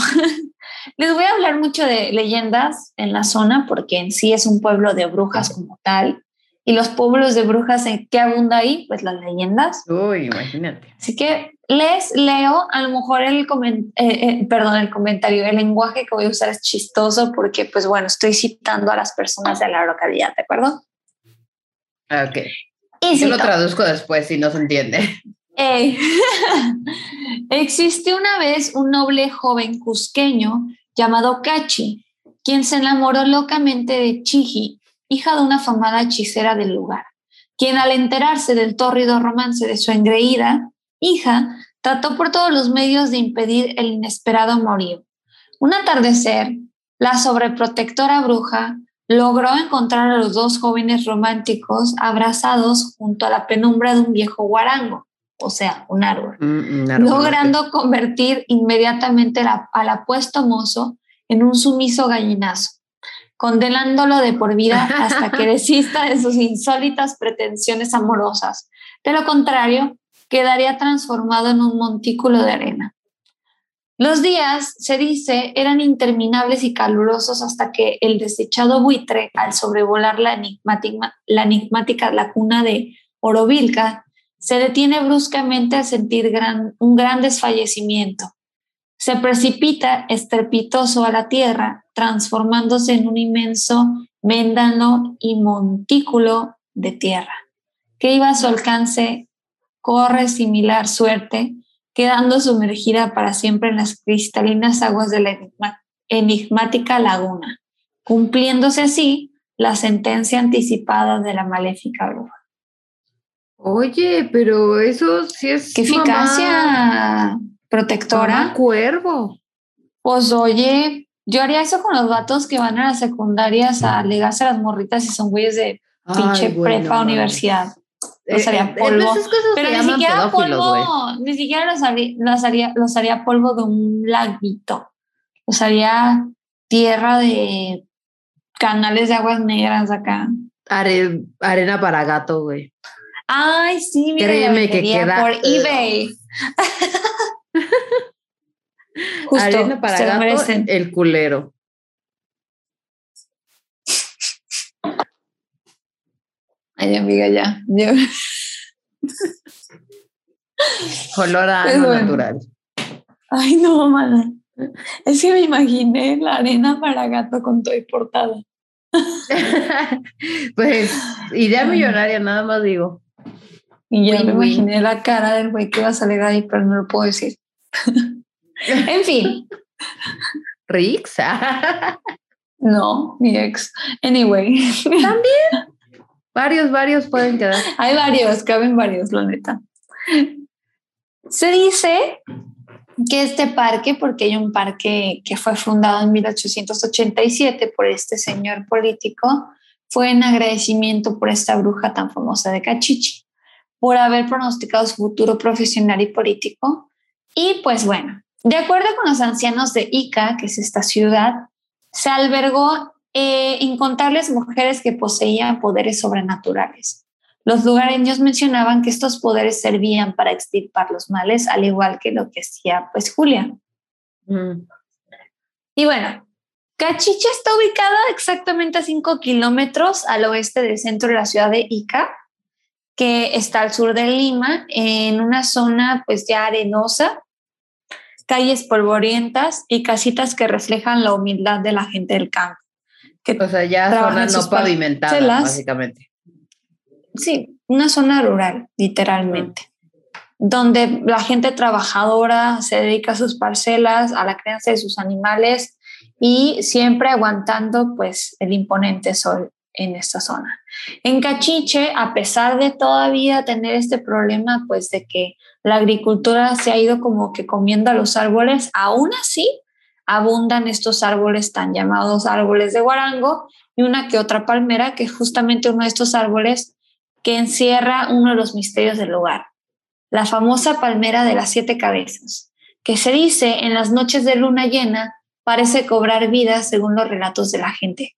les 0.97 1.13
voy 1.13 1.25
a 1.25 1.33
hablar 1.33 1.59
mucho 1.59 1.85
de 1.85 2.13
leyendas 2.13 2.95
en 2.97 3.13
la 3.13 3.25
zona 3.25 3.67
porque 3.69 3.99
en 3.99 4.13
sí 4.13 4.33
es 4.33 4.47
un 4.47 4.61
pueblo 4.61 4.95
de 4.95 5.07
brujas 5.07 5.51
como 5.51 5.81
tal. 5.83 6.23
Y 6.65 6.73
los 6.73 6.89
pueblos 6.89 7.35
de 7.35 7.43
brujas, 7.43 7.87
¿en 7.87 8.07
qué 8.09 8.21
abunda 8.21 8.59
ahí? 8.59 8.85
Pues 8.89 9.03
las 9.03 9.19
leyendas. 9.21 9.85
Uy, 9.89 10.27
imagínate. 10.27 10.95
Así 10.99 11.17
que 11.17 11.58
les 11.69 12.17
leo, 12.17 12.67
a 12.71 12.83
lo 12.83 12.89
mejor 12.89 13.23
el, 13.23 13.41
eh, 13.41 13.87
eh, 13.97 14.47
perdón, 14.49 14.77
el 14.77 14.89
comentario, 14.89 15.45
el 15.45 15.57
lenguaje 15.57 16.07
que 16.07 16.15
voy 16.15 16.25
a 16.25 16.31
usar 16.31 16.49
es 16.49 16.63
chistoso 16.63 17.31
porque, 17.33 17.67
pues 17.67 17.87
bueno, 17.87 18.07
estoy 18.07 18.33
citando 18.33 18.91
a 18.91 18.97
las 18.97 19.13
personas 19.13 19.59
de 19.61 19.69
la 19.69 19.85
localidad, 19.85 20.35
¿de 20.35 20.43
acuerdo? 20.43 20.83
Ah, 22.09 22.27
ok. 22.29 22.39
Y 23.03 23.19
Yo 23.19 23.29
lo 23.29 23.37
traduzco 23.37 23.83
después 23.83 24.27
si 24.27 24.39
no 24.39 24.51
se 24.51 24.59
entiende. 24.59 24.99
Existe 27.51 28.15
una 28.15 28.39
vez 28.39 28.75
un 28.75 28.91
noble 28.91 29.29
joven 29.29 29.79
cusqueño 29.79 30.69
llamado 30.97 31.43
Cachi, 31.43 32.05
quien 32.43 32.65
se 32.65 32.77
enamoró 32.77 33.25
locamente 33.25 33.99
de 34.01 34.23
Chiji, 34.23 34.81
hija 35.09 35.37
de 35.37 35.43
una 35.43 35.57
afamada 35.57 36.03
hechicera 36.03 36.55
del 36.55 36.75
lugar, 36.75 37.05
quien 37.57 37.77
al 37.77 37.91
enterarse 37.91 38.55
del 38.55 38.77
tórrido 38.77 39.21
romance 39.21 39.67
de 39.67 39.77
su 39.77 39.91
engreída, 39.91 40.71
hija, 41.01 41.57
trató 41.81 42.17
por 42.17 42.31
todos 42.31 42.53
los 42.53 42.71
medios 42.71 43.11
de 43.11 43.19
impedir 43.19 43.75
el 43.79 43.87
inesperado 43.87 44.53
amorío. 44.53 45.03
Un 45.61 45.75
atardecer, 45.75 46.57
la 46.99 47.17
sobreprotectora 47.19 48.21
bruja 48.23 48.77
logró 49.09 49.49
encontrar 49.57 50.11
a 50.11 50.19
los 50.19 50.35
dos 50.35 50.59
jóvenes 50.59 51.07
románticos 51.07 51.95
abrazados 51.99 52.95
junto 52.99 53.27
a 53.27 53.31
la 53.31 53.47
penumbra 53.47 53.95
de 53.95 54.01
un 54.01 54.13
viejo 54.13 54.45
guarango, 54.45 55.07
o 55.41 55.51
sea, 55.51 55.87
un 55.89 56.05
árbol, 56.05 56.37
mm, 56.39 57.03
logrando 57.03 57.71
convertir 57.71 58.45
inmediatamente 58.49 59.41
al 59.41 59.89
apuesto 59.89 60.47
mozo 60.47 60.99
en 61.29 61.43
un 61.43 61.55
sumiso 61.55 62.09
gallinazo, 62.09 62.73
condenándolo 63.37 64.19
de 64.19 64.35
por 64.35 64.55
vida 64.57 64.89
hasta 64.99 65.31
que 65.31 65.47
desista 65.47 66.05
de 66.05 66.21
sus 66.21 66.35
insólitas 66.35 67.17
pretensiones 67.19 67.95
amorosas. 67.95 68.69
De 69.05 69.13
lo 69.13 69.25
contrario, 69.25 69.97
quedaría 70.29 70.77
transformado 70.79 71.51
en 71.51 71.61
un 71.61 71.77
montículo 71.79 72.43
de 72.43 72.53
arena. 72.53 72.95
Los 74.01 74.23
días, 74.23 74.75
se 74.79 74.97
dice, 74.97 75.53
eran 75.57 75.81
interminables 75.81 76.63
y 76.63 76.73
calurosos 76.73 77.43
hasta 77.43 77.73
que 77.73 77.99
el 78.01 78.19
desechado 78.19 78.81
buitre, 78.81 79.31
al 79.35 79.53
sobrevolar 79.53 80.21
la 80.21 80.35
enigmática, 80.35 81.17
la 81.27 81.43
enigmática 81.43 82.13
de 82.13 82.95
Orovilca, 83.19 84.05
se 84.39 84.61
detiene 84.61 85.01
bruscamente 85.01 85.75
al 85.75 85.85
sentir 85.85 86.33
un 86.79 86.95
gran 86.95 87.23
desfallecimiento. 87.23 88.37
Se 88.99 89.17
precipita 89.17 90.07
estrepitoso 90.09 91.05
a 91.05 91.11
la 91.11 91.29
tierra, 91.29 91.85
transformándose 91.93 92.93
en 92.93 93.09
un 93.09 93.17
inmenso 93.17 93.85
méndano 94.23 95.17
y 95.19 95.41
montículo 95.41 96.57
de 96.75 96.93
tierra, 96.93 97.35
que 97.99 98.15
iba 98.15 98.29
a 98.29 98.37
su 98.37 98.47
alcance 98.47 99.28
corre 99.81 100.29
similar 100.29 100.89
suerte, 100.89 101.55
quedando 101.95 102.41
sumergida 102.41 103.15
para 103.15 103.35
siempre 103.35 103.71
en 103.71 103.77
las 103.77 104.03
cristalinas 104.03 104.83
aguas 104.83 105.11
de 105.11 105.21
la 105.21 105.39
enigmática 106.09 106.99
laguna, 106.99 107.59
cumpliéndose 108.05 108.83
así 108.83 109.33
la 109.57 109.77
sentencia 109.77 110.39
anticipada 110.39 111.21
de 111.21 111.35
la 111.35 111.45
maléfica 111.45 112.09
bruja. 112.09 112.35
Oye, 113.57 114.29
pero 114.31 114.81
eso 114.81 115.27
sí 115.27 115.51
es. 115.51 115.75
Qué 115.75 115.83
eficacia 115.83 117.37
protectora. 117.69 118.55
cuervo. 118.55 119.41
Pues 120.01 120.33
oye, 120.33 121.09
yo 121.27 121.43
haría 121.43 121.61
eso 121.61 121.83
con 121.83 121.95
los 121.95 122.09
vatos 122.09 122.47
que 122.47 122.59
van 122.59 122.79
a 122.79 122.87
las 122.87 123.01
secundarias 123.01 123.83
a 123.83 124.03
legarse 124.05 124.45
a 124.45 124.53
las 124.53 124.63
morritas 124.63 125.05
y 125.05 125.09
son 125.09 125.31
güeyes 125.31 125.57
de 125.57 125.83
pinche 126.15 126.51
prepa 126.51 127.03
universidad. 127.03 127.75
Los 128.29 128.47
haría 128.47 128.65
eh, 128.65 128.75
polvo. 128.79 129.15
pero 129.55 129.71
ni 129.71 129.91
siquiera 129.91 130.31
polvo, 130.31 131.15
ni 131.21 131.35
siquiera 131.35 131.65
los 131.65 131.83
haría, 131.83 132.15
los, 132.19 132.45
haría, 132.45 132.73
los 132.77 132.95
haría 132.97 133.25
polvo 133.25 133.55
de 133.55 133.63
un 133.63 134.03
laguito. 134.05 134.91
Los 135.47 135.63
haría 135.63 136.27
tierra 136.69 137.19
de 137.19 137.85
canales 138.59 139.09
de 139.09 139.15
aguas 139.15 139.41
negras 139.41 139.91
acá. 139.91 140.29
arena 140.69 141.81
para 141.81 142.05
gato, 142.05 142.43
güey. 142.43 142.75
Ay, 143.27 143.81
sí, 143.81 144.13
mira, 144.13 144.27
Créeme 144.27 144.69
que 144.69 144.83
queda 144.83 145.21
por 145.21 145.33
eBay. 145.43 146.11
Justo, 149.27 149.45
arena 149.45 149.81
para 149.81 150.05
gato, 150.05 150.45
el 150.67 150.91
culero. 150.91 151.55
Ay, 156.79 156.95
amiga, 156.95 157.27
ya. 157.29 157.61
Olor 161.17 161.51
a 161.51 161.77
natural. 161.77 162.39
Ay, 163.31 163.57
no, 163.57 163.91
mala. 163.91 164.31
Es 165.05 165.21
que 165.21 165.33
me 165.33 165.41
imaginé 165.41 166.17
la 166.19 166.37
arena 166.37 166.81
para 166.81 167.09
gato 167.09 167.43
con 167.43 167.65
todo 167.65 167.75
y 167.75 167.83
portada. 167.83 168.41
pues, 170.57 170.97
idea 171.33 171.65
millonaria, 171.67 172.21
nada 172.21 172.45
más 172.45 172.63
digo. 172.63 173.03
Y 173.91 174.11
ya 174.11 174.23
me 174.23 174.33
imaginé 174.33 174.81
la 174.81 175.03
cara 175.03 175.35
del 175.35 175.51
güey 175.51 175.71
que 175.71 175.81
iba 175.81 175.89
a 175.89 175.93
salir 175.93 176.21
ahí, 176.23 176.43
pero 176.43 176.65
no 176.65 176.77
lo 176.77 176.87
puedo 176.87 177.07
decir. 177.07 177.35
en 178.69 179.05
fin. 179.05 179.49
Rix. 180.69 181.17
no, 182.59 183.17
mi 183.19 183.37
ex. 183.37 183.73
Anyway. 184.03 184.61
También. 184.85 185.68
Varios, 186.35 186.71
varios 186.71 187.07
pueden 187.07 187.39
quedar. 187.39 187.63
Hay 187.79 187.95
varios, 187.95 188.43
caben 188.45 188.77
varios, 188.77 189.13
la 189.13 189.25
neta. 189.25 189.61
Se 191.29 191.51
dice 191.53 192.23
que 193.09 193.23
este 193.23 193.49
parque, 193.49 193.95
porque 193.95 194.25
hay 194.25 194.37
un 194.37 194.51
parque 194.51 195.21
que 195.25 195.37
fue 195.37 195.55
fundado 195.57 196.03
en 196.03 196.13
1887 196.13 197.73
por 197.77 197.87
este 197.87 198.17
señor 198.17 198.67
político, 198.67 199.49
fue 199.91 200.11
en 200.11 200.23
agradecimiento 200.23 201.19
por 201.19 201.29
esta 201.29 201.57
bruja 201.57 201.95
tan 201.95 202.11
famosa 202.11 202.51
de 202.51 202.63
Cachichi, 202.63 203.25
por 203.79 203.97
haber 203.97 204.27
pronosticado 204.27 204.87
su 204.87 204.97
futuro 204.97 205.39
profesional 205.39 206.01
y 206.01 206.07
político. 206.07 206.91
Y 207.35 207.61
pues 207.63 207.85
bueno, 207.85 208.23
de 208.43 208.57
acuerdo 208.57 208.89
con 208.97 209.11
los 209.11 209.21
ancianos 209.21 209.73
de 209.73 209.89
Ica, 209.91 210.37
que 210.39 210.47
es 210.47 210.59
esta 210.59 210.83
ciudad, 210.83 211.35
se 211.93 212.11
albergó 212.11 212.93
eh, 213.15 213.59
incontables 213.61 214.31
mujeres 214.31 214.83
que 214.83 214.93
poseían 214.93 215.61
poderes 215.61 216.01
sobrenaturales. 216.01 217.07
Los 217.45 217.65
lugareños 217.65 218.21
mencionaban 218.21 218.83
que 218.83 218.91
estos 218.91 219.21
poderes 219.21 219.61
servían 219.61 220.15
para 220.15 220.33
extirpar 220.33 220.91
los 220.91 221.11
males, 221.11 221.49
al 221.49 221.65
igual 221.65 221.99
que 221.99 222.13
lo 222.13 222.31
que 222.31 222.41
hacía 222.41 222.91
pues 222.93 223.15
Julia. 223.15 223.55
Mm. 224.27 224.69
Y 225.75 225.85
bueno, 225.87 226.29
Cachiche 226.77 227.29
está 227.33 227.57
ubicada 227.57 227.99
exactamente 228.11 228.79
a 228.79 228.83
5 228.83 229.19
kilómetros 229.21 230.07
al 230.07 230.25
oeste 230.27 230.63
del 230.63 230.79
centro 230.79 231.09
de 231.09 231.15
la 231.15 231.27
ciudad 231.27 231.51
de 231.51 231.67
Ica, 231.69 232.11
que 232.95 233.35
está 233.35 233.63
al 233.63 233.73
sur 233.73 233.95
de 233.95 234.07
Lima, 234.07 234.67
en 234.69 235.21
una 235.21 235.43
zona 235.43 236.05
pues 236.07 236.27
ya 236.29 236.47
arenosa, 236.47 237.23
calles 238.27 238.65
polvorientas 238.65 239.65
y 239.69 239.83
casitas 239.83 240.35
que 240.35 240.47
reflejan 240.47 241.03
la 241.03 241.15
humildad 241.15 241.61
de 241.61 241.73
la 241.73 241.85
gente 241.85 242.15
del 242.15 242.29
campo. 242.29 242.61
O 243.33 243.49
sea, 243.49 243.65
ya 243.65 243.91
zona 243.91 244.27
no 244.27 244.51
pavimentada, 244.51 245.41
básicamente. 245.41 246.11
Sí, 247.15 247.59
una 247.67 247.89
zona 247.89 248.23
rural, 248.23 248.69
literalmente, 248.77 249.63
donde 250.39 251.03
la 251.05 251.21
gente 251.21 251.53
trabajadora 251.53 252.63
se 252.63 252.77
dedica 252.81 253.13
a 253.13 253.17
sus 253.17 253.39
parcelas, 253.39 254.13
a 254.13 254.25
la 254.25 254.37
crianza 254.37 254.71
de 254.71 254.77
sus 254.77 254.99
animales 254.99 255.77
y 256.21 256.63
siempre 256.63 257.09
aguantando 257.09 257.95
pues 257.97 258.37
el 258.41 258.53
imponente 258.53 259.15
sol 259.15 259.51
en 259.73 259.97
esta 259.97 260.21
zona. 260.21 260.61
En 261.05 261.21
Cachiche, 261.21 261.93
a 261.97 262.15
pesar 262.15 262.59
de 262.59 262.71
todavía 262.71 263.45
tener 263.45 263.75
este 263.75 263.99
problema 263.99 264.65
pues 264.67 264.89
de 264.91 265.07
que 265.07 265.35
la 265.63 265.77
agricultura 265.77 266.55
se 266.57 266.73
ha 266.73 266.79
ido 266.79 267.01
como 267.01 267.33
que 267.33 267.47
comiendo 267.47 267.91
a 267.91 267.95
los 267.95 268.17
árboles, 268.17 268.71
aún 268.75 269.11
así 269.21 269.61
abundan 270.09 270.69
estos 270.69 271.03
árboles 271.03 271.53
tan 271.53 271.75
llamados 271.75 272.27
árboles 272.27 272.73
de 272.73 272.81
guarango 272.81 273.47
y 273.77 273.83
una 273.83 274.09
que 274.09 274.19
otra 274.19 274.47
palmera 274.47 274.95
que 274.95 275.05
es 275.05 275.15
justamente 275.15 275.69
uno 275.69 275.83
de 275.83 275.89
estos 275.89 276.15
árboles 276.15 276.77
que 277.23 277.37
encierra 277.37 278.09
uno 278.09 278.31
de 278.31 278.37
los 278.37 278.55
misterios 278.55 278.97
del 278.97 279.11
lugar, 279.11 279.49
la 280.11 280.25
famosa 280.25 280.81
palmera 280.81 281.25
de 281.25 281.35
las 281.35 281.51
siete 281.51 281.77
cabezas, 281.77 282.51
que 282.83 282.97
se 282.97 283.13
dice 283.13 283.67
en 283.67 283.75
las 283.75 283.93
noches 283.93 284.25
de 284.25 284.37
luna 284.37 284.67
llena 284.67 285.15
parece 285.45 285.85
cobrar 285.85 286.31
vida 286.31 286.63
según 286.63 286.95
los 286.97 287.07
relatos 287.07 287.53
de 287.53 287.59
la 287.59 287.71
gente. 287.73 288.17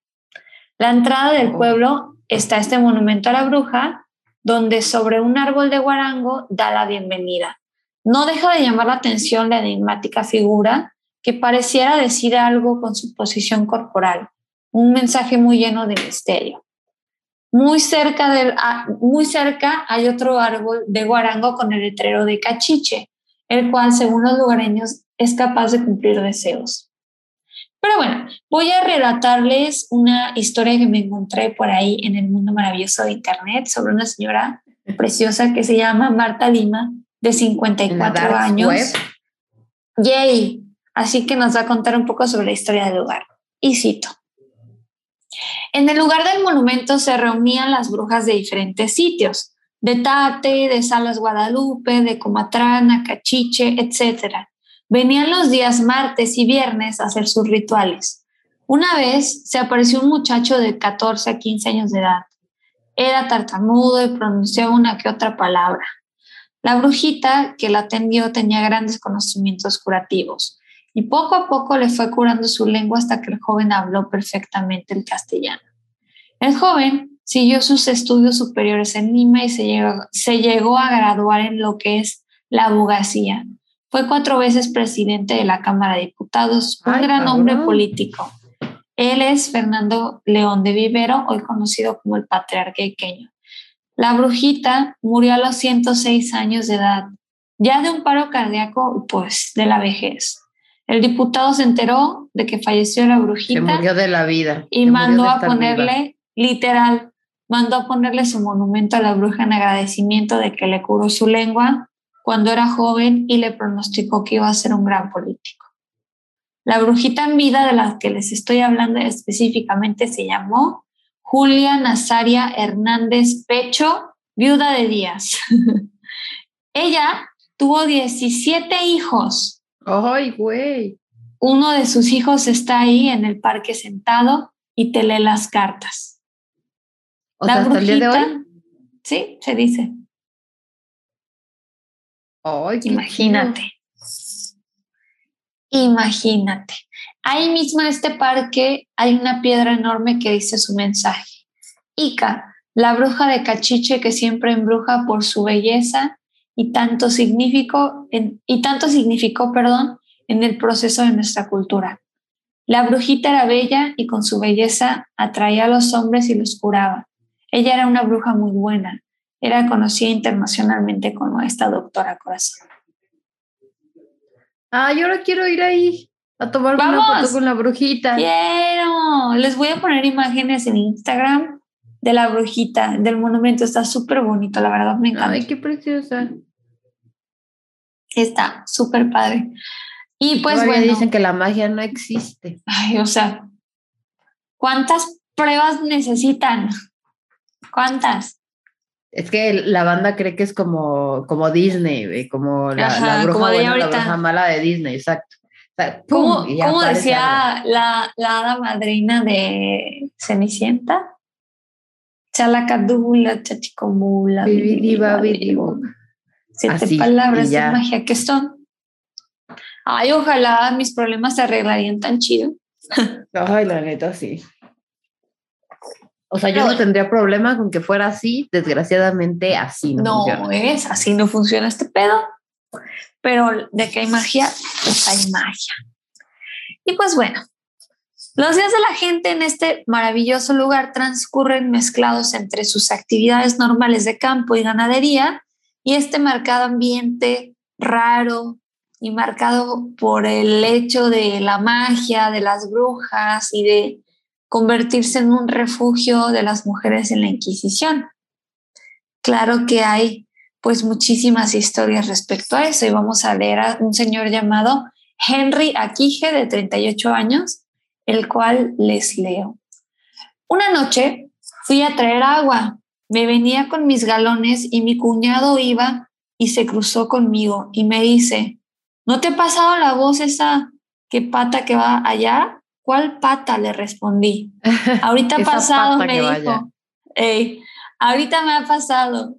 La 0.77 0.91
entrada 0.91 1.33
del 1.33 1.49
oh. 1.49 1.57
pueblo 1.57 2.15
está 2.29 2.55
este 2.55 2.79
monumento 2.79 3.29
a 3.29 3.33
la 3.33 3.43
bruja, 3.43 4.07
donde 4.43 4.81
sobre 4.81 5.19
un 5.19 5.37
árbol 5.37 5.69
de 5.69 5.79
guarango 5.79 6.47
da 6.49 6.71
la 6.71 6.85
bienvenida. 6.85 7.59
No 8.05 8.25
deja 8.25 8.53
de 8.53 8.61
llamar 8.61 8.87
la 8.87 8.93
atención 8.93 9.49
la 9.49 9.59
enigmática 9.59 10.23
figura 10.23 10.93
que 11.21 11.33
pareciera 11.33 11.97
decir 11.97 12.35
algo 12.35 12.81
con 12.81 12.95
su 12.95 13.13
posición 13.15 13.65
corporal, 13.65 14.29
un 14.71 14.93
mensaje 14.93 15.37
muy 15.37 15.59
lleno 15.59 15.87
de 15.87 15.95
misterio. 15.95 16.65
Muy 17.51 17.79
cerca, 17.79 18.33
del, 18.33 18.53
ah, 18.57 18.87
muy 19.01 19.25
cerca 19.25 19.85
hay 19.89 20.07
otro 20.07 20.39
árbol 20.39 20.83
de 20.87 21.03
guarango 21.03 21.55
con 21.55 21.73
el 21.73 21.81
letrero 21.81 22.23
de 22.25 22.39
cachiche, 22.39 23.09
el 23.49 23.69
cual, 23.69 23.91
según 23.91 24.23
los 24.23 24.37
lugareños, 24.37 25.01
es 25.17 25.33
capaz 25.35 25.73
de 25.73 25.83
cumplir 25.83 26.21
deseos. 26.21 26.89
Pero 27.81 27.97
bueno, 27.97 28.27
voy 28.49 28.71
a 28.71 28.83
relatarles 28.83 29.87
una 29.89 30.31
historia 30.35 30.77
que 30.77 30.87
me 30.87 30.99
encontré 30.99 31.49
por 31.49 31.69
ahí 31.69 31.97
en 32.03 32.15
el 32.15 32.29
mundo 32.29 32.53
maravilloso 32.53 33.03
de 33.03 33.13
Internet 33.13 33.65
sobre 33.67 33.93
una 33.93 34.05
señora 34.05 34.63
preciosa 34.95 35.53
que 35.53 35.63
se 35.63 35.75
llama 35.75 36.11
Marta 36.11 36.49
Lima, 36.49 36.91
de 37.21 37.33
54 37.33 38.35
años. 38.35 38.93
Yay. 39.97 40.60
Así 40.93 41.25
que 41.25 41.35
nos 41.35 41.55
va 41.55 41.61
a 41.61 41.67
contar 41.67 41.95
un 41.95 42.05
poco 42.05 42.27
sobre 42.27 42.45
la 42.45 42.51
historia 42.51 42.85
del 42.85 42.97
lugar. 42.97 43.25
Y 43.59 43.75
cito. 43.75 44.09
En 45.73 45.87
el 45.87 45.97
lugar 45.97 46.23
del 46.23 46.43
monumento 46.43 46.99
se 46.99 47.15
reunían 47.15 47.71
las 47.71 47.89
brujas 47.89 48.25
de 48.25 48.33
diferentes 48.33 48.93
sitios, 48.93 49.53
de 49.79 49.95
Tate, 49.95 50.67
de 50.67 50.83
Salas 50.83 51.19
Guadalupe, 51.19 52.01
de 52.01 52.19
Comatrana, 52.19 53.03
Cachiche, 53.05 53.75
etcétera 53.79 54.51
Venían 54.93 55.29
los 55.29 55.49
días 55.49 55.79
martes 55.79 56.37
y 56.37 56.45
viernes 56.45 56.99
a 56.99 57.05
hacer 57.05 57.25
sus 57.25 57.47
rituales. 57.47 58.25
Una 58.67 58.97
vez 58.97 59.49
se 59.49 59.57
apareció 59.57 60.01
un 60.01 60.09
muchacho 60.09 60.57
de 60.57 60.77
14 60.77 61.29
a 61.29 61.39
15 61.39 61.69
años 61.69 61.91
de 61.91 61.99
edad. 61.99 62.23
Era 62.97 63.29
tartamudo 63.29 64.03
y 64.03 64.09
pronunciaba 64.09 64.75
una 64.75 64.97
que 64.97 65.07
otra 65.07 65.37
palabra. 65.37 65.85
La 66.61 66.75
brujita 66.75 67.55
que 67.57 67.69
la 67.69 67.79
atendió 67.79 68.33
tenía 68.33 68.59
grandes 68.61 68.99
conocimientos 68.99 69.79
curativos 69.79 70.59
y 70.93 71.03
poco 71.03 71.35
a 71.35 71.47
poco 71.47 71.77
le 71.77 71.89
fue 71.89 72.11
curando 72.11 72.47
su 72.47 72.65
lengua 72.65 72.97
hasta 72.97 73.21
que 73.21 73.31
el 73.31 73.39
joven 73.39 73.71
habló 73.71 74.09
perfectamente 74.09 74.93
el 74.93 75.05
castellano. 75.05 75.61
El 76.39 76.55
joven 76.55 77.19
siguió 77.23 77.61
sus 77.61 77.87
estudios 77.87 78.37
superiores 78.37 78.95
en 78.95 79.13
Lima 79.13 79.43
y 79.43 79.49
se 79.49 79.65
llegó, 79.65 80.03
se 80.11 80.39
llegó 80.39 80.77
a 80.77 80.89
graduar 80.89 81.41
en 81.41 81.59
lo 81.59 81.77
que 81.77 81.99
es 81.99 82.25
la 82.49 82.65
abogacía, 82.65 83.45
fue 83.91 84.07
cuatro 84.07 84.37
veces 84.37 84.69
presidente 84.69 85.33
de 85.33 85.43
la 85.43 85.61
Cámara 85.61 85.95
de 85.95 86.05
Diputados, 86.05 86.81
un 86.85 87.01
gran 87.01 87.27
hombre 87.27 87.57
político. 87.57 88.31
Él 88.95 89.21
es 89.21 89.51
Fernando 89.51 90.21
León 90.25 90.63
de 90.63 90.71
Vivero, 90.71 91.25
hoy 91.27 91.41
conocido 91.41 91.99
como 92.01 92.15
el 92.15 92.25
patriarca 92.25 92.81
iqueño. 92.83 93.29
La 93.97 94.13
brujita 94.13 94.95
murió 95.01 95.33
a 95.33 95.39
los 95.39 95.57
106 95.57 96.33
años 96.33 96.67
de 96.67 96.75
edad, 96.75 97.03
ya 97.57 97.81
de 97.81 97.89
un 97.89 98.03
paro 98.03 98.29
cardíaco, 98.29 99.05
pues 99.09 99.51
de 99.55 99.65
la 99.65 99.79
vejez. 99.79 100.40
El 100.91 100.99
diputado 100.99 101.53
se 101.53 101.63
enteró 101.63 102.29
de 102.33 102.45
que 102.45 102.59
falleció 102.59 103.05
la 103.05 103.17
brujita. 103.17 103.65
Se 103.65 103.75
murió 103.75 103.93
de 103.93 104.09
la 104.09 104.25
vida. 104.25 104.67
Y 104.69 104.87
mandó 104.87 105.23
a 105.23 105.39
ponerle, 105.39 106.17
literal, 106.35 107.13
mandó 107.47 107.77
a 107.77 107.87
ponerle 107.87 108.25
su 108.25 108.41
monumento 108.41 108.97
a 108.97 108.99
la 108.99 109.13
bruja 109.13 109.43
en 109.43 109.53
agradecimiento 109.53 110.37
de 110.37 110.53
que 110.53 110.67
le 110.67 110.81
curó 110.81 111.07
su 111.07 111.27
lengua 111.27 111.89
cuando 112.25 112.51
era 112.51 112.67
joven 112.67 113.23
y 113.29 113.37
le 113.37 113.53
pronosticó 113.53 114.25
que 114.25 114.35
iba 114.35 114.49
a 114.49 114.53
ser 114.53 114.73
un 114.73 114.83
gran 114.83 115.13
político. 115.13 115.65
La 116.65 116.79
brujita 116.79 117.23
en 117.23 117.37
vida 117.37 117.65
de 117.65 117.71
la 117.71 117.97
que 117.97 118.09
les 118.09 118.33
estoy 118.33 118.59
hablando 118.59 118.99
específicamente 118.99 120.07
se 120.07 120.25
llamó 120.25 120.83
Julia 121.21 121.77
Nazaria 121.77 122.49
Hernández 122.49 123.45
Pecho, 123.47 124.09
viuda 124.35 124.73
de 124.73 124.89
Díaz. 124.89 125.39
Ella 126.73 127.29
tuvo 127.55 127.85
17 127.85 128.83
hijos. 128.87 129.60
¡Ay, 129.85 130.31
güey! 130.31 130.99
Uno 131.39 131.71
de 131.71 131.85
sus 131.85 132.11
hijos 132.11 132.47
está 132.47 132.81
ahí 132.81 133.09
en 133.09 133.25
el 133.25 133.39
parque 133.39 133.73
sentado 133.73 134.53
y 134.75 134.91
te 134.91 135.03
lee 135.03 135.19
las 135.19 135.47
cartas. 135.47 136.21
la 137.39 137.63
brujita, 137.63 138.43
Sí, 139.03 139.39
se 139.41 139.55
dice. 139.55 139.91
Imagínate. 142.83 143.73
Imagínate. 145.69 146.75
Ahí 147.23 147.49
mismo 147.49 147.81
en 147.81 147.87
este 147.87 148.11
parque 148.11 148.87
hay 148.95 149.15
una 149.15 149.41
piedra 149.41 149.73
enorme 149.73 150.19
que 150.19 150.31
dice 150.31 150.57
su 150.57 150.73
mensaje. 150.75 151.25
Ica, 151.95 152.55
la 152.73 152.93
bruja 152.93 153.27
de 153.27 153.43
Cachiche 153.43 153.99
que 153.99 154.11
siempre 154.11 154.53
embruja 154.53 155.05
por 155.07 155.23
su 155.23 155.43
belleza 155.43 156.19
y 156.55 156.71
tanto 156.71 157.09
significó, 157.09 158.07
en, 158.11 158.41
y 158.45 158.61
tanto 158.61 158.87
significó, 158.87 159.51
perdón, 159.51 159.97
en 160.27 160.43
el 160.43 160.57
proceso 160.57 161.03
de 161.03 161.11
nuestra 161.11 161.49
cultura. 161.49 162.01
La 162.65 162.83
brujita 162.83 163.29
era 163.29 163.45
bella 163.45 163.93
y 163.97 164.07
con 164.07 164.23
su 164.23 164.39
belleza 164.39 165.07
atraía 165.17 165.65
a 165.65 165.67
los 165.67 165.93
hombres 165.93 166.29
y 166.29 166.35
los 166.35 166.59
curaba. 166.59 167.07
Ella 167.51 167.73
era 167.73 167.87
una 167.87 168.03
bruja 168.03 168.33
muy 168.33 168.51
buena, 168.51 169.01
era 169.41 169.67
conocida 169.67 170.09
internacionalmente 170.09 171.13
como 171.13 171.41
esta 171.41 171.69
doctora 171.69 172.17
corazón. 172.17 172.67
Ah, 174.71 174.93
yo 174.93 175.05
ahora 175.05 175.21
quiero 175.23 175.47
ir 175.47 175.61
ahí 175.61 176.09
a 176.39 176.49
tomar 176.49 176.75
una 176.75 177.21
foto 177.21 177.33
con 177.33 177.45
la 177.45 177.53
brujita. 177.53 178.15
Quiero. 178.15 179.33
Les 179.35 179.57
voy 179.57 179.67
a 179.67 179.81
poner 179.81 180.05
imágenes 180.05 180.65
en 180.65 180.77
Instagram 180.77 181.60
de 182.01 182.13
la 182.13 182.27
brujita, 182.29 182.97
del 182.97 183.17
monumento. 183.17 183.63
Está 183.63 183.85
súper 183.85 184.21
bonito, 184.21 184.59
la 184.59 184.69
verdad 184.69 184.97
me 184.97 185.09
encanta. 185.09 185.31
Ay, 185.31 185.45
qué 185.45 185.55
preciosa. 185.55 186.29
Está 188.15 188.63
súper 188.67 189.09
padre. 189.09 189.51
Y 190.19 190.41
pues 190.41 190.55
Todavía 190.55 190.77
bueno. 190.77 190.93
dicen 190.93 191.09
que 191.09 191.19
la 191.19 191.33
magia 191.33 191.69
no 191.69 191.81
existe. 191.81 192.61
Ay, 192.65 192.97
o 192.97 193.05
sea, 193.05 193.47
¿cuántas 194.57 195.19
pruebas 195.35 195.81
necesitan? 195.81 196.69
¿Cuántas? 197.71 198.39
Es 199.11 199.29
que 199.29 199.53
la 199.53 199.83
banda 199.83 200.15
cree 200.15 200.35
que 200.35 200.43
es 200.43 200.53
como, 200.53 201.25
como 201.27 201.51
Disney, 201.51 202.05
güey, 202.05 202.29
como 202.29 202.71
la, 202.71 202.87
Ajá, 202.87 203.05
la 203.17 203.23
bruja 203.23 203.39
como 203.39 203.51
buena, 203.51 203.77
la 203.77 203.87
bruja 203.87 204.17
mala 204.17 204.47
de 204.47 204.59
Disney, 204.59 204.95
exacto. 204.95 205.37
O 205.43 205.73
sea, 205.75 206.03
¿Cómo, 206.09 206.45
cómo 206.45 206.63
algo. 206.63 206.81
decía 206.81 207.61
la, 207.65 208.11
la 208.15 208.39
hada 208.39 208.59
madrina 208.59 209.23
de 209.23 210.11
Cenicienta? 210.17 211.17
Chalacadula, 212.41 213.43
chachicomula. 213.43 214.45
Siete 216.53 216.75
Así, 216.75 216.97
palabras 216.97 217.51
de 217.51 217.61
magia 217.61 218.03
que 218.03 218.15
son. 218.15 218.65
Ay, 219.85 220.11
ojalá 220.11 220.71
mis 220.71 220.95
problemas 220.95 221.35
se 221.35 221.43
arreglarían 221.43 221.99
tan 221.99 222.17
chido. 222.17 222.53
Ay, 223.33 223.65
la 223.65 223.81
neta, 223.81 224.13
sí. 224.13 224.43
O 226.29 226.39
sea, 226.39 226.49
yo 226.49 226.65
no 226.65 226.75
tendría 226.77 227.09
problema 227.11 227.57
con 227.57 227.69
que 227.69 227.79
fuera 227.81 228.07
así, 228.07 228.49
desgraciadamente 228.51 229.55
así 229.55 229.95
no, 229.95 230.03
No 230.03 230.23
funciona. 230.23 230.71
es, 230.71 230.85
así 230.87 231.13
no 231.13 231.27
funciona 231.27 231.67
este 231.67 231.85
pedo. 231.89 232.23
Pero 233.21 233.67
de 233.71 233.89
que 233.91 233.99
hay 233.99 234.07
magia, 234.07 234.49
pues 234.83 235.07
hay 235.07 235.29
magia. 235.29 235.73
Y 236.85 236.93
pues 236.93 237.15
bueno, 237.15 237.39
los 238.35 238.55
días 238.55 238.71
de 238.71 238.79
la 238.79 238.95
gente 238.95 239.31
en 239.31 239.41
este 239.41 239.83
maravilloso 239.87 240.53
lugar 240.53 240.93
transcurren 240.93 241.69
mezclados 241.69 242.33
entre 242.33 242.63
sus 242.65 242.91
actividades 242.91 243.59
normales 243.59 244.05
de 244.05 244.17
campo 244.17 244.55
y 244.55 244.63
ganadería 244.63 245.43
y 245.83 245.95
este 245.95 246.19
marcado 246.19 246.65
ambiente 246.65 247.55
raro 247.77 248.57
y 248.99 249.11
marcado 249.11 249.89
por 249.97 250.25
el 250.25 250.63
hecho 250.63 251.09
de 251.09 251.39
la 251.39 251.57
magia, 251.57 252.29
de 252.29 252.41
las 252.41 252.69
brujas 252.69 253.49
y 253.51 253.63
de 253.63 253.99
convertirse 254.47 255.19
en 255.19 255.31
un 255.31 255.47
refugio 255.47 256.27
de 256.27 256.43
las 256.43 256.65
mujeres 256.65 257.11
en 257.11 257.21
la 257.21 257.27
Inquisición. 257.27 258.05
Claro 259.21 259.65
que 259.65 259.83
hay 259.83 260.27
pues 260.61 260.83
muchísimas 260.83 261.55
historias 261.55 262.07
respecto 262.07 262.55
a 262.55 262.65
eso 262.67 262.85
y 262.85 262.91
vamos 262.91 263.25
a 263.25 263.33
leer 263.33 263.59
a 263.59 263.77
un 263.79 263.93
señor 263.93 264.29
llamado 264.29 264.85
Henry 265.27 265.73
Aquije 265.75 266.31
de 266.31 266.45
38 266.45 267.13
años, 267.13 267.60
el 268.05 268.27
cual 268.27 268.73
les 268.77 269.17
leo. 269.17 269.57
Una 270.47 270.71
noche 270.71 271.29
fui 271.63 271.81
a 271.81 271.95
traer 271.95 272.23
agua, 272.23 272.79
me 273.09 273.25
venía 273.25 273.69
con 273.69 273.85
mis 273.87 274.03
galones 274.05 274.67
y 274.71 274.81
mi 274.81 274.97
cuñado 274.97 275.59
iba 275.59 276.09
y 276.37 276.47
se 276.49 276.65
cruzó 276.65 277.07
conmigo 277.07 277.69
y 277.71 277.83
me 277.83 278.01
dice, 278.01 278.59
¿no 279.05 279.19
te 279.21 279.29
ha 279.29 279.35
pasado 279.35 279.77
la 279.77 279.93
voz 279.93 280.19
esa 280.19 280.71
que 281.09 281.21
pata 281.21 281.65
que 281.65 281.75
va 281.75 282.01
allá? 282.05 282.61
¿Cuál 282.81 283.19
pata? 283.19 283.57
Le 283.57 283.73
respondí. 283.73 284.53
Ahorita 285.01 285.35
ha 285.37 285.43
pasado, 285.43 285.97
me 285.97 286.13
dijo. 286.13 286.25
vaya. 286.25 286.61
"Ey, 287.15 287.61
ahorita 287.99 288.43
me 288.43 288.53
ha 288.53 288.65
pasado, 288.65 289.35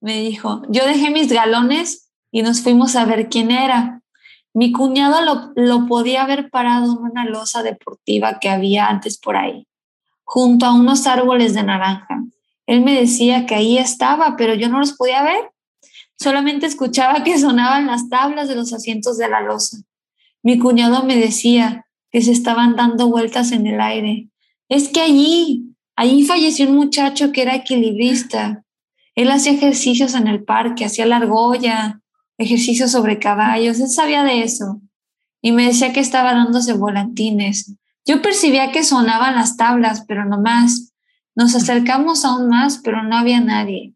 me 0.00 0.20
dijo. 0.22 0.62
Yo 0.70 0.86
dejé 0.86 1.10
mis 1.10 1.30
galones 1.32 2.10
y 2.30 2.42
nos 2.42 2.62
fuimos 2.62 2.96
a 2.96 3.04
ver 3.04 3.28
quién 3.28 3.50
era. 3.50 4.02
Mi 4.56 4.72
cuñado 4.72 5.20
lo, 5.20 5.52
lo 5.54 5.86
podía 5.86 6.22
haber 6.22 6.48
parado 6.48 6.90
en 6.90 7.10
una 7.10 7.26
losa 7.26 7.62
deportiva 7.62 8.38
que 8.40 8.48
había 8.48 8.86
antes 8.86 9.18
por 9.18 9.36
ahí, 9.36 9.66
junto 10.24 10.64
a 10.64 10.72
unos 10.72 11.06
árboles 11.06 11.52
de 11.52 11.62
naranja. 11.62 12.24
Él 12.64 12.80
me 12.80 12.98
decía 12.98 13.44
que 13.44 13.54
ahí 13.54 13.76
estaba, 13.76 14.34
pero 14.38 14.54
yo 14.54 14.70
no 14.70 14.78
los 14.78 14.94
podía 14.94 15.22
ver. 15.22 15.50
Solamente 16.18 16.64
escuchaba 16.64 17.22
que 17.22 17.38
sonaban 17.38 17.86
las 17.86 18.08
tablas 18.08 18.48
de 18.48 18.54
los 18.54 18.72
asientos 18.72 19.18
de 19.18 19.28
la 19.28 19.42
losa. 19.42 19.76
Mi 20.42 20.58
cuñado 20.58 21.04
me 21.04 21.16
decía 21.16 21.84
que 22.10 22.22
se 22.22 22.32
estaban 22.32 22.76
dando 22.76 23.08
vueltas 23.08 23.52
en 23.52 23.66
el 23.66 23.78
aire. 23.78 24.30
Es 24.70 24.88
que 24.88 25.02
allí, 25.02 25.76
allí 25.96 26.24
falleció 26.24 26.66
un 26.66 26.76
muchacho 26.76 27.30
que 27.30 27.42
era 27.42 27.56
equilibrista. 27.56 28.64
Él 29.14 29.30
hacía 29.30 29.52
ejercicios 29.52 30.14
en 30.14 30.28
el 30.28 30.44
parque, 30.44 30.86
hacía 30.86 31.04
la 31.04 31.18
argolla, 31.18 32.00
ejercicios 32.38 32.90
sobre 32.92 33.18
caballos, 33.18 33.80
él 33.80 33.88
sabía 33.88 34.22
de 34.22 34.42
eso. 34.42 34.80
Y 35.42 35.52
me 35.52 35.66
decía 35.66 35.92
que 35.92 36.00
estaba 36.00 36.34
dándose 36.34 36.72
volantines. 36.72 37.74
Yo 38.04 38.22
percibía 38.22 38.72
que 38.72 38.84
sonaban 38.84 39.34
las 39.34 39.56
tablas, 39.56 40.04
pero 40.06 40.24
no 40.24 40.40
más. 40.40 40.92
Nos 41.34 41.54
acercamos 41.54 42.24
aún 42.24 42.48
más, 42.48 42.78
pero 42.78 43.02
no 43.02 43.16
había 43.16 43.40
nadie. 43.40 43.94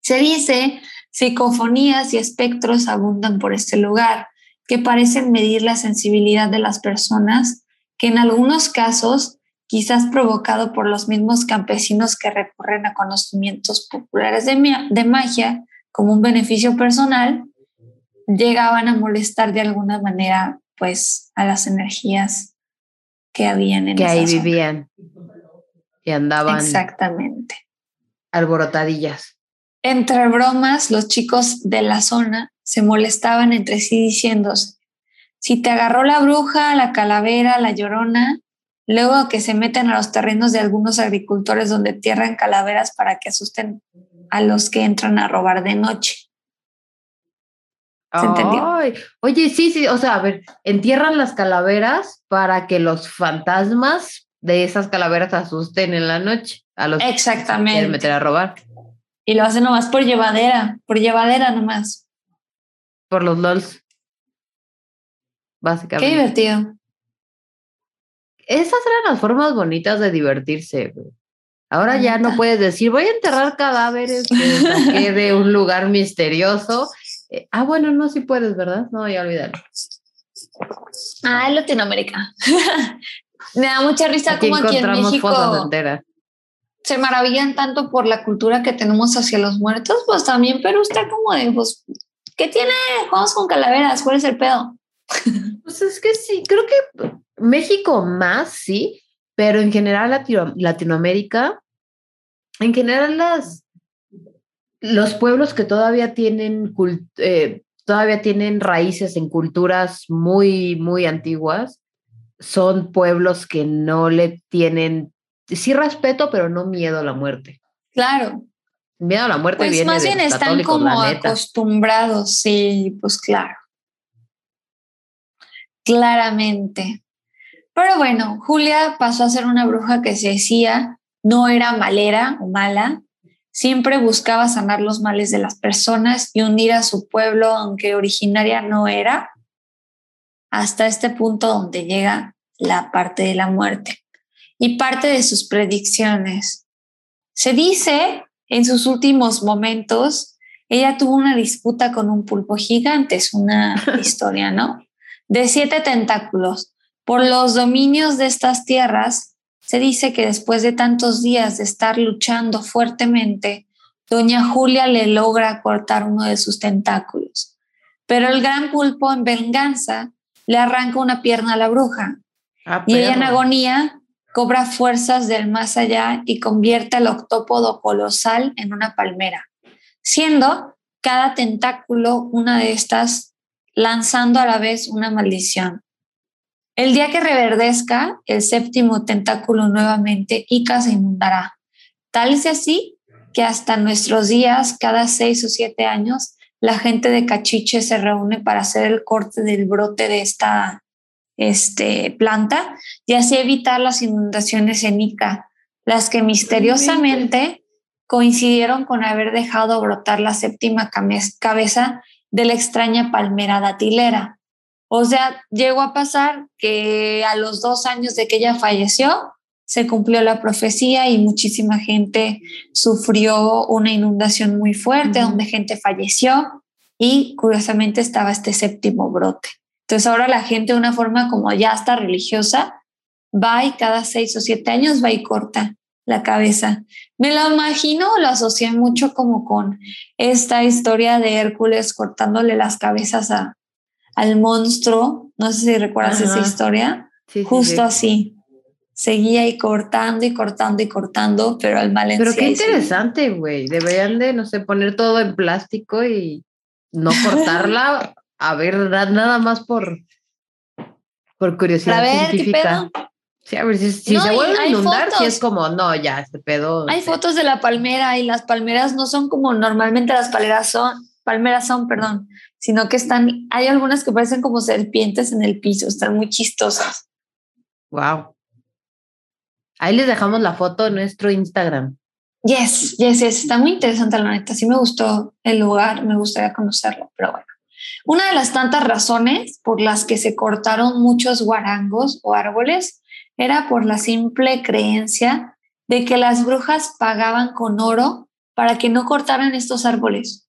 Se 0.00 0.18
dice, 0.18 0.80
psicofonías 1.10 2.12
y 2.12 2.18
espectros 2.18 2.88
abundan 2.88 3.38
por 3.38 3.54
este 3.54 3.76
lugar, 3.76 4.28
que 4.66 4.78
parecen 4.78 5.30
medir 5.30 5.62
la 5.62 5.76
sensibilidad 5.76 6.48
de 6.48 6.58
las 6.58 6.80
personas, 6.80 7.64
que 7.98 8.08
en 8.08 8.18
algunos 8.18 8.68
casos, 8.68 9.38
quizás 9.66 10.06
provocado 10.10 10.72
por 10.72 10.88
los 10.88 11.08
mismos 11.08 11.44
campesinos 11.44 12.16
que 12.16 12.30
recurren 12.30 12.86
a 12.86 12.94
conocimientos 12.94 13.88
populares 13.90 14.44
de, 14.44 14.88
de 14.90 15.04
magia 15.04 15.64
como 15.92 16.12
un 16.12 16.22
beneficio 16.22 16.76
personal, 16.76 17.44
llegaban 18.26 18.88
a 18.88 18.96
molestar 18.96 19.52
de 19.52 19.60
alguna 19.60 20.00
manera 20.00 20.58
pues 20.76 21.30
a 21.34 21.44
las 21.44 21.66
energías 21.66 22.54
que 23.32 23.46
habían 23.46 23.88
en 23.88 23.96
que 23.96 24.04
esa 24.04 24.12
ahí 24.12 24.26
zona. 24.26 24.42
vivían 24.42 24.90
y 26.04 26.10
andaban 26.10 26.56
Exactamente. 26.58 27.56
alborotadillas. 28.32 29.36
Entre 29.82 30.28
bromas, 30.28 30.90
los 30.90 31.08
chicos 31.08 31.62
de 31.62 31.82
la 31.82 32.00
zona 32.00 32.52
se 32.62 32.82
molestaban 32.82 33.52
entre 33.52 33.80
sí 33.80 34.00
diciéndose, 34.00 34.78
si 35.38 35.60
te 35.60 35.70
agarró 35.70 36.04
la 36.04 36.20
bruja, 36.20 36.74
la 36.76 36.92
calavera, 36.92 37.58
la 37.58 37.72
llorona, 37.72 38.38
luego 38.86 39.28
que 39.28 39.40
se 39.40 39.54
meten 39.54 39.90
a 39.90 39.96
los 39.96 40.12
terrenos 40.12 40.52
de 40.52 40.60
algunos 40.60 40.98
agricultores 41.00 41.68
donde 41.68 41.92
tierran 41.92 42.36
calaveras 42.36 42.94
para 42.94 43.18
que 43.18 43.28
asusten 43.28 43.82
a 44.32 44.40
los 44.40 44.70
que 44.70 44.82
entran 44.82 45.18
a 45.18 45.28
robar 45.28 45.62
de 45.62 45.74
noche. 45.74 46.16
¿Se 48.18 48.24
entendió? 48.26 48.66
Ay, 48.74 48.94
oye, 49.20 49.50
sí, 49.50 49.70
sí, 49.70 49.86
o 49.86 49.96
sea, 49.98 50.14
a 50.14 50.22
ver, 50.22 50.42
entierran 50.64 51.18
las 51.18 51.34
calaveras 51.34 52.24
para 52.28 52.66
que 52.66 52.78
los 52.78 53.08
fantasmas 53.08 54.28
de 54.40 54.64
esas 54.64 54.88
calaveras 54.88 55.34
asusten 55.34 55.92
en 55.94 56.08
la 56.08 56.18
noche 56.18 56.62
a 56.76 56.88
los 56.88 56.98
que 56.98 57.04
se 57.04 57.08
quieren 57.24 57.40
Exactamente. 57.40 57.88
meter 57.88 58.10
a 58.10 58.18
robar 58.20 58.54
Y 59.26 59.34
lo 59.34 59.44
hacen 59.44 59.64
nomás 59.64 59.86
por 59.88 60.02
llevadera, 60.02 60.78
por 60.86 60.98
llevadera 60.98 61.50
nomás. 61.52 62.06
por 63.08 63.22
los 63.22 63.36
LOLs. 63.38 63.74
Qué 63.76 63.82
Básicamente. 65.60 66.08
divertido. 66.10 66.74
Esas 68.46 68.80
eran 68.86 69.12
las 69.12 69.20
formas 69.20 69.54
bonitas 69.54 70.00
de 70.00 70.10
divertirse. 70.10 70.88
güey. 70.94 71.06
Ahora 71.72 71.96
ya 71.96 72.18
no 72.18 72.36
puedes 72.36 72.60
decir, 72.60 72.90
voy 72.90 73.04
a 73.04 73.10
enterrar 73.12 73.56
cadáveres 73.56 74.24
que 74.28 75.12
de 75.12 75.34
un 75.34 75.54
lugar 75.54 75.88
misterioso. 75.88 76.90
Eh, 77.30 77.48
ah, 77.50 77.64
bueno, 77.64 77.90
no, 77.92 78.10
sí 78.10 78.20
puedes, 78.20 78.54
¿verdad? 78.56 78.88
No, 78.92 79.08
ya 79.08 79.22
olvídalo. 79.22 79.54
Ah, 81.24 81.48
en 81.48 81.54
Latinoamérica. 81.54 82.34
Me 83.54 83.66
da 83.66 83.80
mucha 83.80 84.06
risa 84.06 84.34
Aquí 84.34 84.50
como 84.50 84.62
aquí 84.62 84.76
en 84.76 84.90
México 84.90 85.70
se 86.84 86.98
maravillan 86.98 87.54
tanto 87.54 87.90
por 87.90 88.06
la 88.06 88.24
cultura 88.24 88.62
que 88.62 88.72
tenemos 88.72 89.16
hacia 89.16 89.38
los 89.38 89.58
muertos, 89.58 89.96
pues 90.04 90.24
también 90.24 90.60
Perú 90.62 90.82
está 90.82 91.08
como 91.08 91.32
de, 91.32 91.52
pues, 91.52 91.84
¿qué 92.36 92.48
tiene? 92.48 92.72
Jugamos 93.08 93.34
con 93.34 93.46
calaveras, 93.46 94.02
¿cuál 94.02 94.16
es 94.16 94.24
el 94.24 94.36
pedo? 94.36 94.76
Pues 95.62 95.80
es 95.80 96.00
que 96.00 96.14
sí, 96.14 96.42
creo 96.46 96.64
que 96.66 97.12
México 97.36 98.04
más, 98.04 98.50
sí, 98.50 99.00
pero 99.36 99.60
en 99.60 99.72
general 99.72 100.10
Latino- 100.10 100.52
Latinoamérica, 100.56 101.61
en 102.62 102.74
general 102.74 103.16
las, 103.18 103.64
los 104.80 105.14
pueblos 105.14 105.54
que 105.54 105.64
todavía 105.64 106.14
tienen, 106.14 106.74
eh, 107.18 107.62
todavía 107.84 108.22
tienen 108.22 108.60
raíces 108.60 109.16
en 109.16 109.28
culturas 109.28 110.04
muy, 110.08 110.76
muy 110.76 111.06
antiguas, 111.06 111.80
son 112.38 112.92
pueblos 112.92 113.46
que 113.46 113.64
no 113.64 114.10
le 114.10 114.42
tienen, 114.48 115.12
sí 115.46 115.74
respeto, 115.74 116.30
pero 116.30 116.48
no 116.48 116.66
miedo 116.66 116.98
a 116.98 117.04
la 117.04 117.12
muerte. 117.12 117.60
Claro, 117.92 118.44
Miedo 119.02 119.24
a 119.24 119.28
la 119.28 119.38
muerte 119.38 119.58
pues 119.58 119.72
viene 119.72 119.84
más 119.84 120.04
bien 120.04 120.20
están 120.20 120.62
como 120.62 121.02
acostumbrados, 121.02 122.36
sí, 122.36 122.96
pues 123.00 123.20
claro. 123.20 123.56
Claramente. 125.84 127.02
Pero 127.74 127.96
bueno, 127.96 128.38
Julia 128.46 128.94
pasó 129.00 129.24
a 129.24 129.28
ser 129.28 129.46
una 129.46 129.66
bruja 129.66 130.02
que 130.02 130.14
se 130.14 130.28
decía 130.28 131.00
no 131.22 131.48
era 131.48 131.72
malera 131.72 132.38
o 132.40 132.48
mala, 132.48 133.02
siempre 133.52 133.98
buscaba 133.98 134.48
sanar 134.48 134.80
los 134.80 135.00
males 135.00 135.30
de 135.30 135.38
las 135.38 135.58
personas 135.58 136.30
y 136.32 136.42
unir 136.42 136.72
a 136.72 136.82
su 136.82 137.08
pueblo, 137.08 137.54
aunque 137.54 137.94
originaria 137.94 138.62
no 138.62 138.88
era, 138.88 139.30
hasta 140.50 140.86
este 140.86 141.10
punto 141.10 141.48
donde 141.48 141.84
llega 141.84 142.34
la 142.58 142.90
parte 142.90 143.22
de 143.22 143.34
la 143.34 143.50
muerte. 143.50 143.98
Y 144.58 144.76
parte 144.76 145.08
de 145.08 145.22
sus 145.22 145.48
predicciones 145.48 146.66
Se 147.34 147.52
dice 147.52 148.24
en 148.48 148.64
sus 148.64 148.86
últimos 148.86 149.42
momentos, 149.42 150.38
ella 150.68 150.96
tuvo 150.98 151.16
una 151.16 151.34
disputa 151.34 151.90
con 151.90 152.10
un 152.10 152.24
pulpo 152.24 152.56
gigante, 152.56 153.16
es 153.16 153.32
una 153.34 153.82
historia, 154.00 154.50
¿no? 154.50 154.86
De 155.28 155.48
siete 155.48 155.80
tentáculos. 155.80 156.74
Por 157.04 157.24
los 157.24 157.54
dominios 157.54 158.18
de 158.18 158.26
estas 158.26 158.64
tierras, 158.64 159.31
se 159.72 159.78
dice 159.78 160.12
que 160.12 160.26
después 160.26 160.60
de 160.62 160.72
tantos 160.72 161.22
días 161.22 161.56
de 161.56 161.64
estar 161.64 161.96
luchando 161.96 162.62
fuertemente, 162.62 163.66
doña 164.10 164.44
Julia 164.44 164.86
le 164.86 165.06
logra 165.06 165.62
cortar 165.62 166.04
uno 166.04 166.24
de 166.24 166.36
sus 166.36 166.58
tentáculos. 166.58 167.56
Pero 168.04 168.28
el 168.28 168.42
gran 168.42 168.70
pulpo, 168.70 169.10
en 169.10 169.24
venganza, 169.24 170.12
le 170.46 170.58
arranca 170.58 170.98
una 170.98 171.22
pierna 171.22 171.54
a 171.54 171.56
la 171.56 171.70
bruja. 171.70 172.18
Ah, 172.66 172.84
y 172.86 172.98
ella 172.98 173.14
en 173.14 173.22
agonía 173.22 174.02
cobra 174.34 174.66
fuerzas 174.66 175.26
del 175.26 175.50
más 175.50 175.78
allá 175.78 176.22
y 176.26 176.38
convierte 176.38 176.98
al 176.98 177.06
octópodo 177.06 177.80
colosal 177.80 178.52
en 178.56 178.74
una 178.74 178.94
palmera, 178.94 179.48
siendo 180.02 180.76
cada 181.00 181.32
tentáculo 181.32 182.18
una 182.30 182.58
de 182.58 182.72
estas, 182.72 183.34
lanzando 183.74 184.38
a 184.38 184.44
la 184.44 184.58
vez 184.58 184.88
una 184.88 185.10
maldición. 185.10 185.82
El 186.74 186.94
día 186.94 187.10
que 187.10 187.20
reverdezca 187.20 188.20
el 188.26 188.40
séptimo 188.40 189.04
tentáculo 189.04 189.68
nuevamente, 189.68 190.46
Ica 190.48 190.80
se 190.80 190.92
inundará. 190.92 191.58
Tal 192.10 192.32
es 192.32 192.46
así 192.46 192.98
que 193.34 193.42
hasta 193.42 193.76
nuestros 193.76 194.28
días, 194.28 194.76
cada 194.78 195.06
seis 195.08 195.44
o 195.44 195.48
siete 195.48 195.84
años, 195.84 196.36
la 196.60 196.78
gente 196.78 197.10
de 197.10 197.26
Cachiche 197.26 197.82
se 197.82 197.98
reúne 197.98 198.40
para 198.40 198.60
hacer 198.60 198.86
el 198.86 199.04
corte 199.04 199.42
del 199.42 199.66
brote 199.66 200.08
de 200.08 200.22
esta 200.22 200.82
este, 201.36 202.10
planta 202.12 202.76
y 203.04 203.14
así 203.14 203.36
evitar 203.36 203.80
las 203.80 204.00
inundaciones 204.02 204.84
en 204.84 205.00
Ica, 205.00 205.48
las 205.84 206.08
que 206.08 206.22
misteriosamente 206.22 207.64
coincidieron 208.06 208.84
con 208.84 209.04
haber 209.04 209.32
dejado 209.32 209.80
brotar 209.80 210.20
la 210.20 210.34
séptima 210.34 210.90
cabeza 210.90 212.02
de 212.30 212.44
la 212.44 212.52
extraña 212.52 213.10
palmera 213.10 213.60
datilera. 213.60 214.38
O 214.94 215.06
sea, 215.06 215.42
llegó 215.50 215.80
a 215.80 215.94
pasar 215.94 216.48
que 216.58 217.24
a 217.24 217.34
los 217.34 217.62
dos 217.62 217.86
años 217.86 218.14
de 218.14 218.28
que 218.28 218.36
ella 218.36 218.56
falleció, 218.56 219.32
se 219.64 219.86
cumplió 219.86 220.20
la 220.20 220.42
profecía 220.42 221.08
y 221.08 221.16
muchísima 221.16 221.78
gente 221.78 222.42
sufrió 222.74 223.64
una 223.68 223.90
inundación 223.90 224.58
muy 224.58 224.74
fuerte, 224.74 225.22
donde 225.22 225.46
gente 225.46 225.78
falleció 225.78 226.62
y 226.98 227.34
curiosamente 227.36 228.02
estaba 228.02 228.32
este 228.32 228.52
séptimo 228.52 229.10
brote. 229.10 229.48
Entonces 229.88 230.06
ahora 230.06 230.28
la 230.28 230.42
gente 230.42 230.74
de 230.74 230.78
una 230.78 230.92
forma 230.92 231.30
como 231.30 231.50
ya 231.54 231.72
está 231.72 231.96
religiosa, 231.96 232.74
va 233.32 233.64
y 233.64 233.72
cada 233.72 234.04
seis 234.04 234.36
o 234.36 234.42
siete 234.42 234.72
años 234.72 235.02
va 235.02 235.10
y 235.10 235.22
corta 235.22 235.74
la 236.04 236.22
cabeza. 236.22 236.84
Me 237.16 237.34
lo 237.34 237.50
imagino, 237.50 238.18
lo 238.18 238.28
asocié 238.28 238.72
mucho 238.72 239.14
como 239.14 239.46
con 239.46 239.78
esta 240.18 240.64
historia 240.64 241.18
de 241.18 241.36
Hércules 241.36 241.94
cortándole 241.94 242.56
las 242.56 242.76
cabezas 242.76 243.30
a, 243.30 243.56
al 244.14 244.38
monstruo. 244.40 245.30
No 245.36 245.52
sé 245.52 245.60
si 245.60 245.78
recuerdas 245.78 246.20
Ajá. 246.20 246.24
esa 246.24 246.40
historia. 246.46 247.10
Sí, 247.28 247.40
sí, 247.40 247.44
Justo 247.44 247.74
sí. 247.74 247.80
así. 247.80 248.36
Seguía 248.94 249.48
y 249.48 249.56
cortando 249.58 250.24
y 250.26 250.34
cortando 250.34 250.82
y 250.82 250.88
cortando, 250.88 251.56
pero 251.58 251.80
al 251.80 251.92
mal 251.92 252.10
en 252.10 252.18
Pero 252.18 252.32
sí 252.32 252.38
qué 252.38 252.44
sí. 252.56 252.62
interesante, 252.62 253.30
güey. 253.30 253.66
Deberían 253.66 254.18
de, 254.18 254.32
no 254.34 254.44
sé, 254.44 254.60
poner 254.60 254.94
todo 254.96 255.18
en 255.18 255.34
plástico 255.34 256.04
y 256.04 256.44
no 256.92 257.10
cortarla. 257.24 258.14
a 258.38 258.54
ver, 258.54 258.76
na- 258.76 259.06
nada 259.06 259.38
más 259.38 259.60
por, 259.60 259.98
por 261.38 261.56
curiosidad 261.56 262.02
ver 262.02 262.12
qué 262.30 262.36
científica. 262.36 262.90
pedo. 262.92 263.08
Sí, 263.44 263.56
a 263.56 263.64
ver, 263.64 263.76
si, 263.76 263.90
si 263.90 264.14
No, 264.14 264.22
se 264.22 264.30
vuelve 264.32 264.56
a 264.58 264.62
hay 264.62 264.70
inundar, 264.70 265.06
sí 265.08 265.14
fotos. 265.16 265.26
es 265.26 265.38
como, 265.40 265.68
no, 265.70 265.94
ya, 265.96 266.20
este 266.20 266.38
pedo. 266.38 266.86
Hay 266.88 267.00
fotos 267.02 267.34
de 267.34 267.42
la 267.42 267.60
palmera 267.60 268.16
y 268.18 268.22
las 268.24 268.42
palmeras 268.42 268.94
no 268.94 269.06
son 269.06 269.28
como 269.28 269.52
normalmente 269.52 270.12
las 270.12 270.28
palmeras 270.28 270.68
son, 270.68 271.08
palmeras 271.24 271.66
son, 271.66 271.88
perdón, 271.88 272.28
sino 272.62 272.88
que 272.88 272.94
están, 272.94 273.48
hay 273.50 273.66
algunas 273.66 274.04
que 274.04 274.12
parecen 274.12 274.40
como 274.40 274.60
serpientes 274.60 275.32
en 275.32 275.42
el 275.42 275.58
piso, 275.58 275.88
están 275.88 276.16
muy 276.16 276.28
chistosas. 276.28 277.08
Wow. 277.90 278.36
Ahí 279.80 279.96
les 279.96 280.06
dejamos 280.06 280.40
la 280.40 280.54
foto 280.54 280.86
en 280.86 280.94
nuestro 280.94 281.32
Instagram. 281.32 281.96
Yes, 282.44 282.96
yes, 282.98 283.18
yes, 283.18 283.42
está 283.42 283.58
muy 283.58 283.72
interesante 283.72 284.16
la 284.16 284.30
neta, 284.30 284.54
sí 284.54 284.66
me 284.66 284.76
gustó 284.76 285.34
el 285.42 285.58
lugar, 285.58 286.04
me 286.04 286.16
gustaría 286.16 286.52
conocerlo, 286.52 287.10
pero 287.16 287.32
bueno. 287.32 287.46
Una 288.04 288.28
de 288.28 288.34
las 288.34 288.52
tantas 288.52 288.84
razones 288.84 289.58
por 289.64 289.80
las 289.80 290.04
que 290.04 290.16
se 290.16 290.36
cortaron 290.36 291.02
muchos 291.02 291.42
guarangos 291.42 292.20
o 292.22 292.32
árboles 292.32 293.02
era 293.36 293.68
por 293.68 293.84
la 293.84 293.98
simple 293.98 294.62
creencia 294.62 295.58
de 295.88 296.04
que 296.04 296.16
las 296.16 296.44
brujas 296.44 296.94
pagaban 296.96 297.54
con 297.54 297.80
oro 297.80 298.28
para 298.54 298.78
que 298.78 298.88
no 298.88 299.04
cortaran 299.04 299.56
estos 299.56 299.84
árboles 299.84 300.46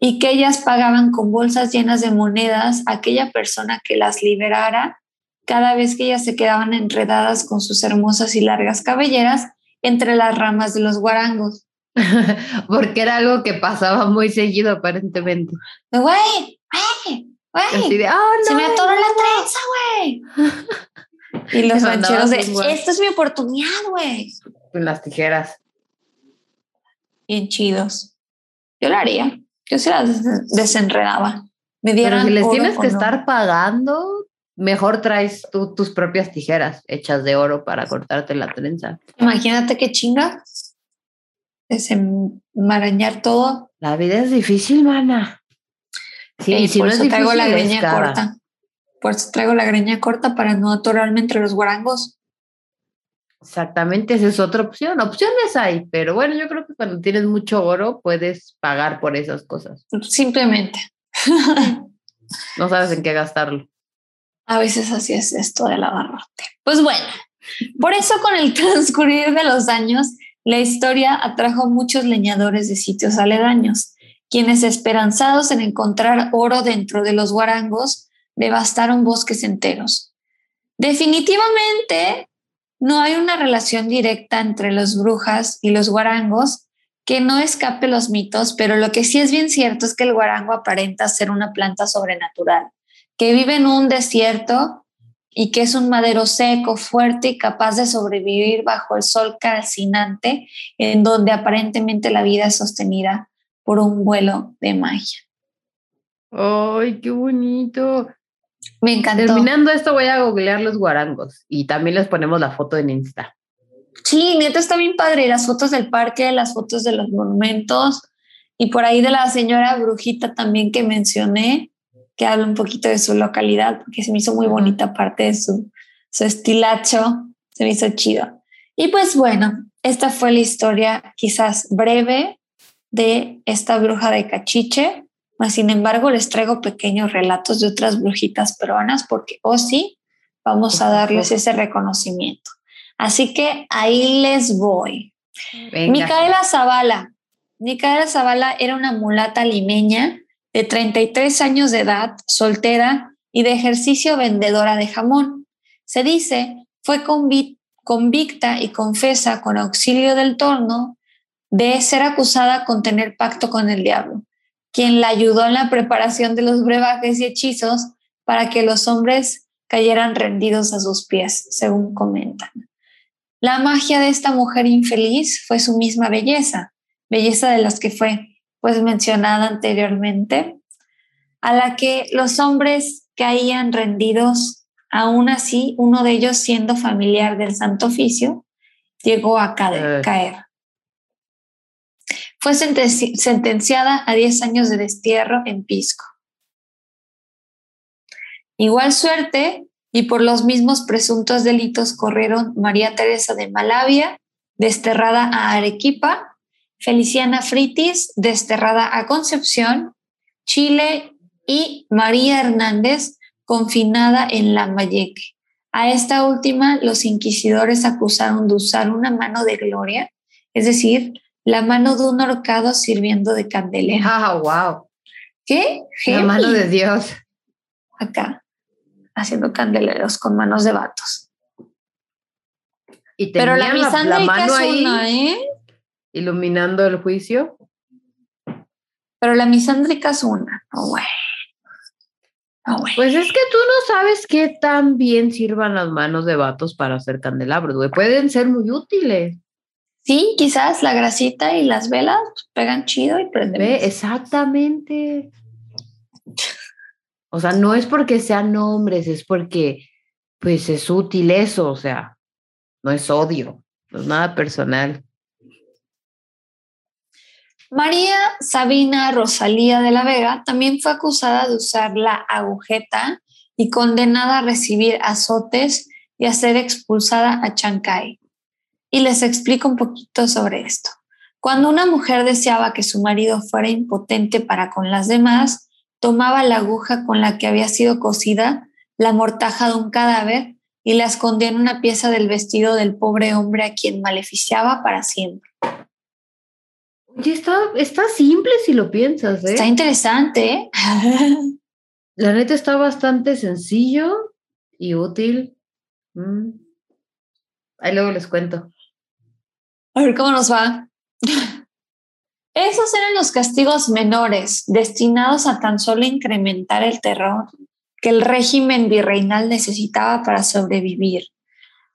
y 0.00 0.18
que 0.18 0.30
ellas 0.30 0.62
pagaban 0.64 1.12
con 1.12 1.30
bolsas 1.30 1.72
llenas 1.72 2.00
de 2.00 2.10
monedas 2.10 2.82
a 2.86 2.92
aquella 2.92 3.30
persona 3.30 3.80
que 3.84 3.96
las 3.96 4.22
liberara 4.22 4.98
cada 5.44 5.74
vez 5.74 5.96
que 5.96 6.04
ellas 6.04 6.24
se 6.24 6.36
quedaban 6.36 6.72
enredadas 6.72 7.46
con 7.46 7.60
sus 7.60 7.82
hermosas 7.84 8.34
y 8.34 8.40
largas 8.40 8.82
cabelleras 8.82 9.48
entre 9.82 10.14
las 10.16 10.36
ramas 10.38 10.74
de 10.74 10.80
los 10.80 10.98
guarangos. 10.98 11.66
Porque 12.68 13.02
era 13.02 13.16
algo 13.16 13.42
que 13.42 13.54
pasaba 13.54 14.06
muy 14.06 14.30
seguido, 14.30 14.70
aparentemente. 14.70 15.52
Güey, 15.90 16.60
güey, 17.04 17.26
güey, 17.52 18.04
oh, 18.04 18.12
no. 18.12 18.44
se 18.44 18.54
me 18.54 18.64
atoró 18.64 18.92
la 18.92 19.08
trenza, 19.16 19.58
güey. 19.98 20.22
Y 21.52 21.62
los 21.62 21.82
rancheros 21.82 22.30
de, 22.30 22.40
esta 22.40 22.90
es 22.90 23.00
mi 23.00 23.08
oportunidad, 23.08 23.68
güey. 23.88 24.32
Con 24.72 24.84
las 24.84 25.02
tijeras. 25.02 25.60
Bien 27.26 27.48
chidos. 27.48 28.16
Yo 28.80 28.88
lo 28.88 28.96
haría. 28.96 29.40
Yo 29.70 29.78
se 29.78 29.90
las 29.90 30.22
des- 30.24 30.48
desenredaba. 30.50 31.44
Me 31.82 31.92
Pero 31.92 31.96
dieran 31.96 32.26
si 32.26 32.30
les 32.30 32.42
oro 32.42 32.52
tienes 32.52 32.72
que 32.78 32.88
no. 32.88 32.92
estar 32.92 33.24
pagando, 33.24 34.26
mejor 34.56 35.00
traes 35.00 35.46
tú 35.50 35.74
tus 35.74 35.90
propias 35.90 36.30
tijeras 36.32 36.82
hechas 36.88 37.24
de 37.24 37.36
oro 37.36 37.64
para 37.64 37.86
cortarte 37.86 38.34
la 38.34 38.52
trenza. 38.52 38.98
Imagínate 39.18 39.76
qué 39.78 39.90
chinga. 39.92 40.42
Desenmarañar 41.70 43.22
todo. 43.22 43.70
La 43.78 43.96
vida 43.96 44.18
es 44.18 44.30
difícil, 44.30 44.84
mana. 44.84 45.40
Sí, 46.38 46.54
y 46.54 46.68
si 46.68 46.78
por 46.78 46.88
no 46.88 46.92
es 46.94 47.00
eso 47.00 47.08
traigo 47.08 47.32
la 47.34 47.46
difícil, 47.46 47.68
greña 47.68 47.80
cara. 47.80 48.06
corta. 48.06 48.36
Por 49.00 49.10
eso 49.12 49.30
traigo 49.32 49.54
la 49.54 49.64
greña 49.64 50.00
corta 50.00 50.34
para 50.34 50.54
no 50.54 50.72
atorarme 50.72 51.20
entre 51.20 51.40
los 51.40 51.54
guarangos. 51.54 52.18
Exactamente, 53.42 54.14
esa 54.14 54.28
es 54.28 54.38
otra 54.38 54.62
opción. 54.62 55.00
Opciones 55.00 55.56
hay, 55.56 55.86
pero 55.86 56.14
bueno, 56.14 56.34
yo 56.34 56.48
creo 56.48 56.66
que 56.66 56.74
cuando 56.74 57.00
tienes 57.00 57.24
mucho 57.24 57.64
oro 57.64 58.00
puedes 58.02 58.56
pagar 58.60 59.00
por 59.00 59.16
esas 59.16 59.44
cosas. 59.44 59.86
Simplemente. 60.02 60.78
No 62.56 62.68
sabes 62.68 62.92
en 62.92 63.02
qué 63.02 63.12
gastarlo. 63.12 63.66
A 64.46 64.58
veces 64.58 64.92
así 64.92 65.14
es 65.14 65.32
esto 65.32 65.66
del 65.66 65.82
abarrote. 65.82 66.44
Pues 66.62 66.82
bueno, 66.82 67.06
por 67.80 67.92
eso 67.92 68.14
con 68.22 68.36
el 68.36 68.54
transcurrir 68.54 69.34
de 69.34 69.44
los 69.44 69.68
años, 69.68 70.08
la 70.44 70.58
historia 70.58 71.18
atrajo 71.20 71.68
muchos 71.68 72.04
leñadores 72.04 72.68
de 72.68 72.76
sitios 72.76 73.18
aledaños, 73.18 73.94
quienes 74.28 74.62
esperanzados 74.62 75.50
en 75.50 75.60
encontrar 75.60 76.30
oro 76.32 76.62
dentro 76.62 77.02
de 77.02 77.12
los 77.12 77.32
guarangos, 77.32 78.08
devastaron 78.36 79.02
bosques 79.02 79.42
enteros. 79.42 80.14
Definitivamente 80.78 82.29
no 82.80 83.00
hay 83.00 83.14
una 83.14 83.36
relación 83.36 83.88
directa 83.88 84.40
entre 84.40 84.72
las 84.72 84.98
brujas 84.98 85.58
y 85.62 85.70
los 85.70 85.88
guarangos 85.90 86.66
que 87.04 87.20
no 87.20 87.38
escape 87.38 87.88
los 87.88 88.10
mitos, 88.10 88.54
pero 88.54 88.76
lo 88.76 88.90
que 88.90 89.04
sí 89.04 89.18
es 89.18 89.30
bien 89.30 89.50
cierto 89.50 89.84
es 89.86 89.94
que 89.94 90.04
el 90.04 90.14
guarango 90.14 90.52
aparenta 90.52 91.08
ser 91.08 91.30
una 91.30 91.52
planta 91.52 91.86
sobrenatural 91.86 92.68
que 93.16 93.34
vive 93.34 93.56
en 93.56 93.66
un 93.66 93.88
desierto 93.88 94.86
y 95.28 95.50
que 95.50 95.62
es 95.62 95.74
un 95.74 95.88
madero 95.90 96.24
seco, 96.24 96.76
fuerte 96.76 97.28
y 97.28 97.38
capaz 97.38 97.76
de 97.76 97.86
sobrevivir 97.86 98.64
bajo 98.64 98.96
el 98.96 99.02
sol 99.02 99.36
calcinante, 99.38 100.48
en 100.78 101.02
donde 101.02 101.30
aparentemente 101.30 102.10
la 102.10 102.22
vida 102.22 102.46
es 102.46 102.56
sostenida 102.56 103.30
por 103.62 103.78
un 103.78 104.04
vuelo 104.04 104.54
de 104.60 104.74
magia. 104.74 105.20
¡Ay, 106.32 107.00
qué 107.00 107.10
bonito! 107.10 108.08
Me 108.80 108.92
encantó. 108.92 109.26
Terminando 109.26 109.70
esto, 109.70 109.92
voy 109.92 110.06
a 110.06 110.22
googlear 110.22 110.60
los 110.60 110.76
guarangos 110.76 111.44
y 111.48 111.66
también 111.66 111.94
les 111.96 112.08
ponemos 112.08 112.40
la 112.40 112.52
foto 112.52 112.76
en 112.76 112.90
Insta. 112.90 113.36
Sí, 114.04 114.36
neta 114.38 114.58
está 114.58 114.76
bien 114.76 114.96
padre. 114.96 115.28
Las 115.28 115.46
fotos 115.46 115.70
del 115.70 115.90
parque, 115.90 116.32
las 116.32 116.54
fotos 116.54 116.84
de 116.84 116.92
los 116.92 117.08
monumentos 117.10 118.02
y 118.62 118.66
por 118.66 118.84
ahí 118.84 119.00
de 119.00 119.10
la 119.10 119.28
señora 119.30 119.76
brujita 119.76 120.34
también 120.34 120.70
que 120.70 120.82
mencioné, 120.82 121.70
que 122.14 122.26
habla 122.26 122.44
un 122.44 122.54
poquito 122.54 122.90
de 122.90 122.98
su 122.98 123.14
localidad, 123.14 123.78
porque 123.82 124.02
se 124.02 124.12
me 124.12 124.18
hizo 124.18 124.34
muy 124.34 124.48
bonita 124.48 124.92
parte 124.92 125.22
de 125.22 125.34
su, 125.34 125.70
su 126.10 126.24
estilacho, 126.24 127.26
se 127.54 127.64
me 127.64 127.70
hizo 127.70 127.88
chido. 127.90 128.42
Y 128.76 128.88
pues 128.88 129.16
bueno, 129.16 129.64
esta 129.82 130.10
fue 130.10 130.30
la 130.32 130.40
historia 130.40 131.14
quizás 131.16 131.68
breve 131.70 132.38
de 132.90 133.40
esta 133.46 133.78
bruja 133.78 134.10
de 134.10 134.28
cachiche, 134.28 135.06
mas 135.40 135.54
sin 135.54 135.70
embargo 135.70 136.10
les 136.10 136.28
traigo 136.28 136.60
pequeños 136.60 137.14
relatos 137.14 137.60
de 137.60 137.68
otras 137.68 137.98
brujitas 137.98 138.58
peruanas 138.58 139.06
porque, 139.08 139.38
oh 139.40 139.56
sí, 139.56 139.98
vamos 140.44 140.82
a 140.82 140.90
darles 140.90 141.32
ese 141.32 141.52
reconocimiento. 141.52 142.50
Así 142.98 143.32
que 143.32 143.64
ahí 143.70 144.20
les 144.20 144.58
voy. 144.58 145.14
Micaela 145.72 146.44
Zavala. 146.44 147.14
Micaela 147.58 148.06
Zavala 148.06 148.54
era 148.58 148.76
una 148.76 148.92
mulata 148.92 149.46
limeña 149.46 150.20
de 150.52 150.64
33 150.64 151.40
años 151.40 151.70
de 151.70 151.80
edad, 151.80 152.16
soltera 152.26 153.14
y 153.32 153.42
de 153.42 153.52
ejercicio 153.52 154.18
vendedora 154.18 154.76
de 154.76 154.88
jamón. 154.88 155.46
Se 155.86 156.04
dice, 156.04 156.66
fue 156.82 157.02
convicta 157.02 158.60
y 158.60 158.68
confesa 158.72 159.40
con 159.40 159.56
auxilio 159.56 160.14
del 160.14 160.36
torno 160.36 160.98
de 161.48 161.80
ser 161.80 162.02
acusada 162.02 162.66
con 162.66 162.82
tener 162.82 163.16
pacto 163.16 163.48
con 163.48 163.70
el 163.70 163.82
diablo, 163.82 164.22
quien 164.72 165.00
la 165.00 165.08
ayudó 165.08 165.46
en 165.46 165.54
la 165.54 165.70
preparación 165.70 166.34
de 166.34 166.42
los 166.42 166.64
brebajes 166.64 167.18
y 167.18 167.24
hechizos 167.24 167.88
para 168.24 168.50
que 168.50 168.62
los 168.62 168.86
hombres 168.88 169.48
cayeran 169.66 170.14
rendidos 170.14 170.72
a 170.72 170.80
sus 170.80 171.06
pies, 171.06 171.46
según 171.50 171.94
comentan. 171.94 172.50
La 173.40 173.58
magia 173.58 174.00
de 174.00 174.08
esta 174.08 174.32
mujer 174.32 174.66
infeliz 174.66 175.44
fue 175.46 175.58
su 175.60 175.78
misma 175.78 176.08
belleza, 176.08 176.74
belleza 177.08 177.50
de 177.50 177.62
las 177.62 177.80
que 177.80 177.90
fue 177.90 178.26
pues 178.60 178.82
mencionada 178.82 179.46
anteriormente, 179.46 180.60
a 181.40 181.54
la 181.54 181.76
que 181.76 182.06
los 182.12 182.38
hombres 182.38 183.08
caían 183.16 183.72
rendidos, 183.72 184.66
aún 184.90 185.28
así 185.28 185.74
uno 185.78 186.02
de 186.02 186.10
ellos 186.10 186.36
siendo 186.36 186.76
familiar 186.76 187.38
del 187.38 187.54
Santo 187.54 187.86
Oficio, 187.86 188.44
llegó 189.02 189.38
a 189.38 189.54
caer. 189.54 190.02
Eh. 190.06 190.36
Fue 192.40 192.54
sentenciada 192.54 194.02
a 194.06 194.14
10 194.14 194.42
años 194.42 194.70
de 194.70 194.78
destierro 194.78 195.42
en 195.44 195.62
Pisco. 195.64 196.04
Igual 198.56 198.92
suerte 198.92 199.66
y 199.92 200.04
por 200.04 200.22
los 200.22 200.44
mismos 200.44 200.82
presuntos 200.82 201.44
delitos 201.44 201.94
corrieron 201.94 202.54
María 202.56 202.94
Teresa 202.94 203.34
de 203.34 203.50
Malavia, 203.50 204.18
desterrada 204.56 205.24
a 205.24 205.52
Arequipa, 205.52 206.38
Feliciana 206.78 207.42
Fritis, 207.42 208.12
desterrada 208.16 208.96
a 208.96 209.06
Concepción, 209.06 209.92
Chile 210.46 211.12
y 211.46 211.86
María 211.90 212.40
Hernández, 212.40 213.18
confinada 213.44 214.26
en 214.30 214.54
Lambayeque. 214.54 215.34
A 215.72 215.90
esta 215.90 216.26
última 216.26 216.78
los 216.82 217.04
inquisidores 217.04 217.84
acusaron 217.84 218.48
de 218.48 218.54
usar 218.54 218.90
una 218.90 219.10
mano 219.10 219.44
de 219.44 219.56
gloria, 219.56 220.10
es 220.54 220.64
decir, 220.64 221.12
la 221.44 221.62
mano 221.62 221.96
de 221.96 222.04
un 222.04 222.20
horcado 222.20 222.74
sirviendo 222.74 223.34
de 223.34 223.48
candelera. 223.48 224.04
Ah, 224.04 224.34
wow. 224.34 224.88
¿Qué? 225.44 225.82
La 226.06 226.22
mano 226.22 226.50
de 226.50 226.68
Dios. 226.68 227.12
Acá, 227.98 228.44
haciendo 229.14 229.52
candeleros 229.52 230.18
con 230.18 230.36
manos 230.36 230.64
de 230.64 230.72
vatos. 230.72 231.30
Y 233.16 233.32
Pero 233.32 233.56
la 233.56 233.74
misándrica 233.74 234.46
es 234.46 234.80
una, 234.80 235.10
¿eh? 235.10 235.38
Iluminando 236.12 236.86
el 236.86 237.02
juicio. 237.02 237.58
Pero 239.18 239.34
la 239.34 239.44
misándrica 239.44 240.10
es 240.10 240.24
una. 240.24 240.64
Oh, 240.72 240.96
Pues 242.96 243.14
es 243.14 243.26
que 243.26 243.40
tú 243.50 243.58
no 243.58 243.94
sabes 243.94 244.26
qué 244.26 244.56
tan 244.60 244.96
bien 244.96 245.32
sirvan 245.32 245.74
las 245.74 245.90
manos 245.90 246.24
de 246.24 246.36
vatos 246.36 246.74
para 246.74 246.94
hacer 246.94 247.20
candelabros, 247.20 247.90
Pueden 247.92 248.30
ser 248.30 248.48
muy 248.48 248.70
útiles. 248.70 249.36
Sí, 250.02 250.34
quizás 250.38 250.82
la 250.82 250.94
grasita 250.94 251.56
y 251.56 251.64
las 251.64 251.90
velas 251.90 252.18
pegan 252.52 252.86
chido 252.86 253.18
y 253.20 253.30
prenden. 253.30 253.62
Exactamente. 253.62 255.30
O 257.30 257.38
sea, 257.38 257.52
no 257.52 257.74
es 257.74 257.86
porque 257.86 258.18
sean 258.18 258.56
hombres, 258.56 259.06
es 259.06 259.24
porque 259.24 259.88
pues 260.38 260.68
es 260.68 260.88
útil 260.88 261.30
eso, 261.30 261.70
o 261.70 261.76
sea, 261.76 262.16
no 262.82 262.90
es 262.90 263.10
odio, 263.10 263.62
no 263.90 264.00
es 264.00 264.06
nada 264.06 264.34
personal. 264.34 265.04
María 267.70 268.16
Sabina 268.40 269.12
Rosalía 269.12 269.80
de 269.80 269.92
la 269.92 270.02
Vega 270.02 270.42
también 270.44 270.80
fue 270.80 270.90
acusada 270.90 271.46
de 271.46 271.56
usar 271.56 271.96
la 271.96 272.14
agujeta 272.14 273.22
y 273.56 273.70
condenada 273.70 274.38
a 274.38 274.42
recibir 274.42 274.98
azotes 275.02 275.88
y 276.18 276.26
a 276.26 276.32
ser 276.32 276.56
expulsada 276.56 277.40
a 277.44 277.54
Chancay. 277.54 278.19
Y 278.90 279.00
les 279.00 279.22
explico 279.22 279.68
un 279.68 279.76
poquito 279.76 280.26
sobre 280.26 280.62
esto. 280.62 280.90
Cuando 281.40 281.68
una 281.68 281.86
mujer 281.86 282.24
deseaba 282.24 282.72
que 282.72 282.82
su 282.82 283.00
marido 283.00 283.40
fuera 283.40 283.68
impotente 283.68 284.40
para 284.40 284.70
con 284.70 284.90
las 284.90 285.08
demás, 285.08 285.68
tomaba 286.00 286.42
la 286.42 286.56
aguja 286.56 287.06
con 287.06 287.20
la 287.20 287.38
que 287.38 287.46
había 287.46 287.68
sido 287.68 288.00
cosida 288.00 288.68
la 288.98 289.12
mortaja 289.12 289.68
de 289.68 289.74
un 289.74 289.90
cadáver 289.90 290.56
y 290.84 290.94
la 290.94 291.04
escondía 291.04 291.48
en 291.48 291.56
una 291.56 291.80
pieza 291.80 292.10
del 292.10 292.28
vestido 292.28 292.74
del 292.74 292.96
pobre 292.96 293.34
hombre 293.34 293.64
a 293.64 293.74
quien 293.74 294.02
maleficiaba 294.02 294.82
para 294.82 295.02
siempre. 295.02 295.50
Y 297.22 297.30
está, 297.30 297.56
está 297.76 298.02
simple 298.14 298.52
si 298.64 298.72
lo 298.72 298.90
piensas, 298.90 299.44
¿eh? 299.44 299.52
Está 299.52 299.66
interesante, 299.66 300.52
¿eh? 300.52 300.70
La 302.16 302.34
neta 302.34 302.52
está 302.52 302.76
bastante 302.76 303.36
sencillo 303.36 304.34
y 304.78 304.94
útil. 304.94 305.56
Mm. 306.12 306.50
Ahí 307.78 307.94
luego 307.94 308.10
les 308.10 308.26
cuento. 308.26 308.70
A 309.94 310.02
ver 310.02 310.14
cómo 310.14 310.30
nos 310.30 310.50
va. 310.50 310.88
Esos 312.54 312.94
eran 312.94 313.14
los 313.14 313.30
castigos 313.30 313.88
menores 313.88 314.64
destinados 314.66 315.46
a 315.46 315.60
tan 315.60 315.78
solo 315.78 316.04
incrementar 316.04 316.82
el 316.82 317.00
terror 317.00 317.48
que 318.00 318.08
el 318.08 318.22
régimen 318.22 318.88
virreinal 318.88 319.48
necesitaba 319.48 320.22
para 320.22 320.42
sobrevivir. 320.42 321.24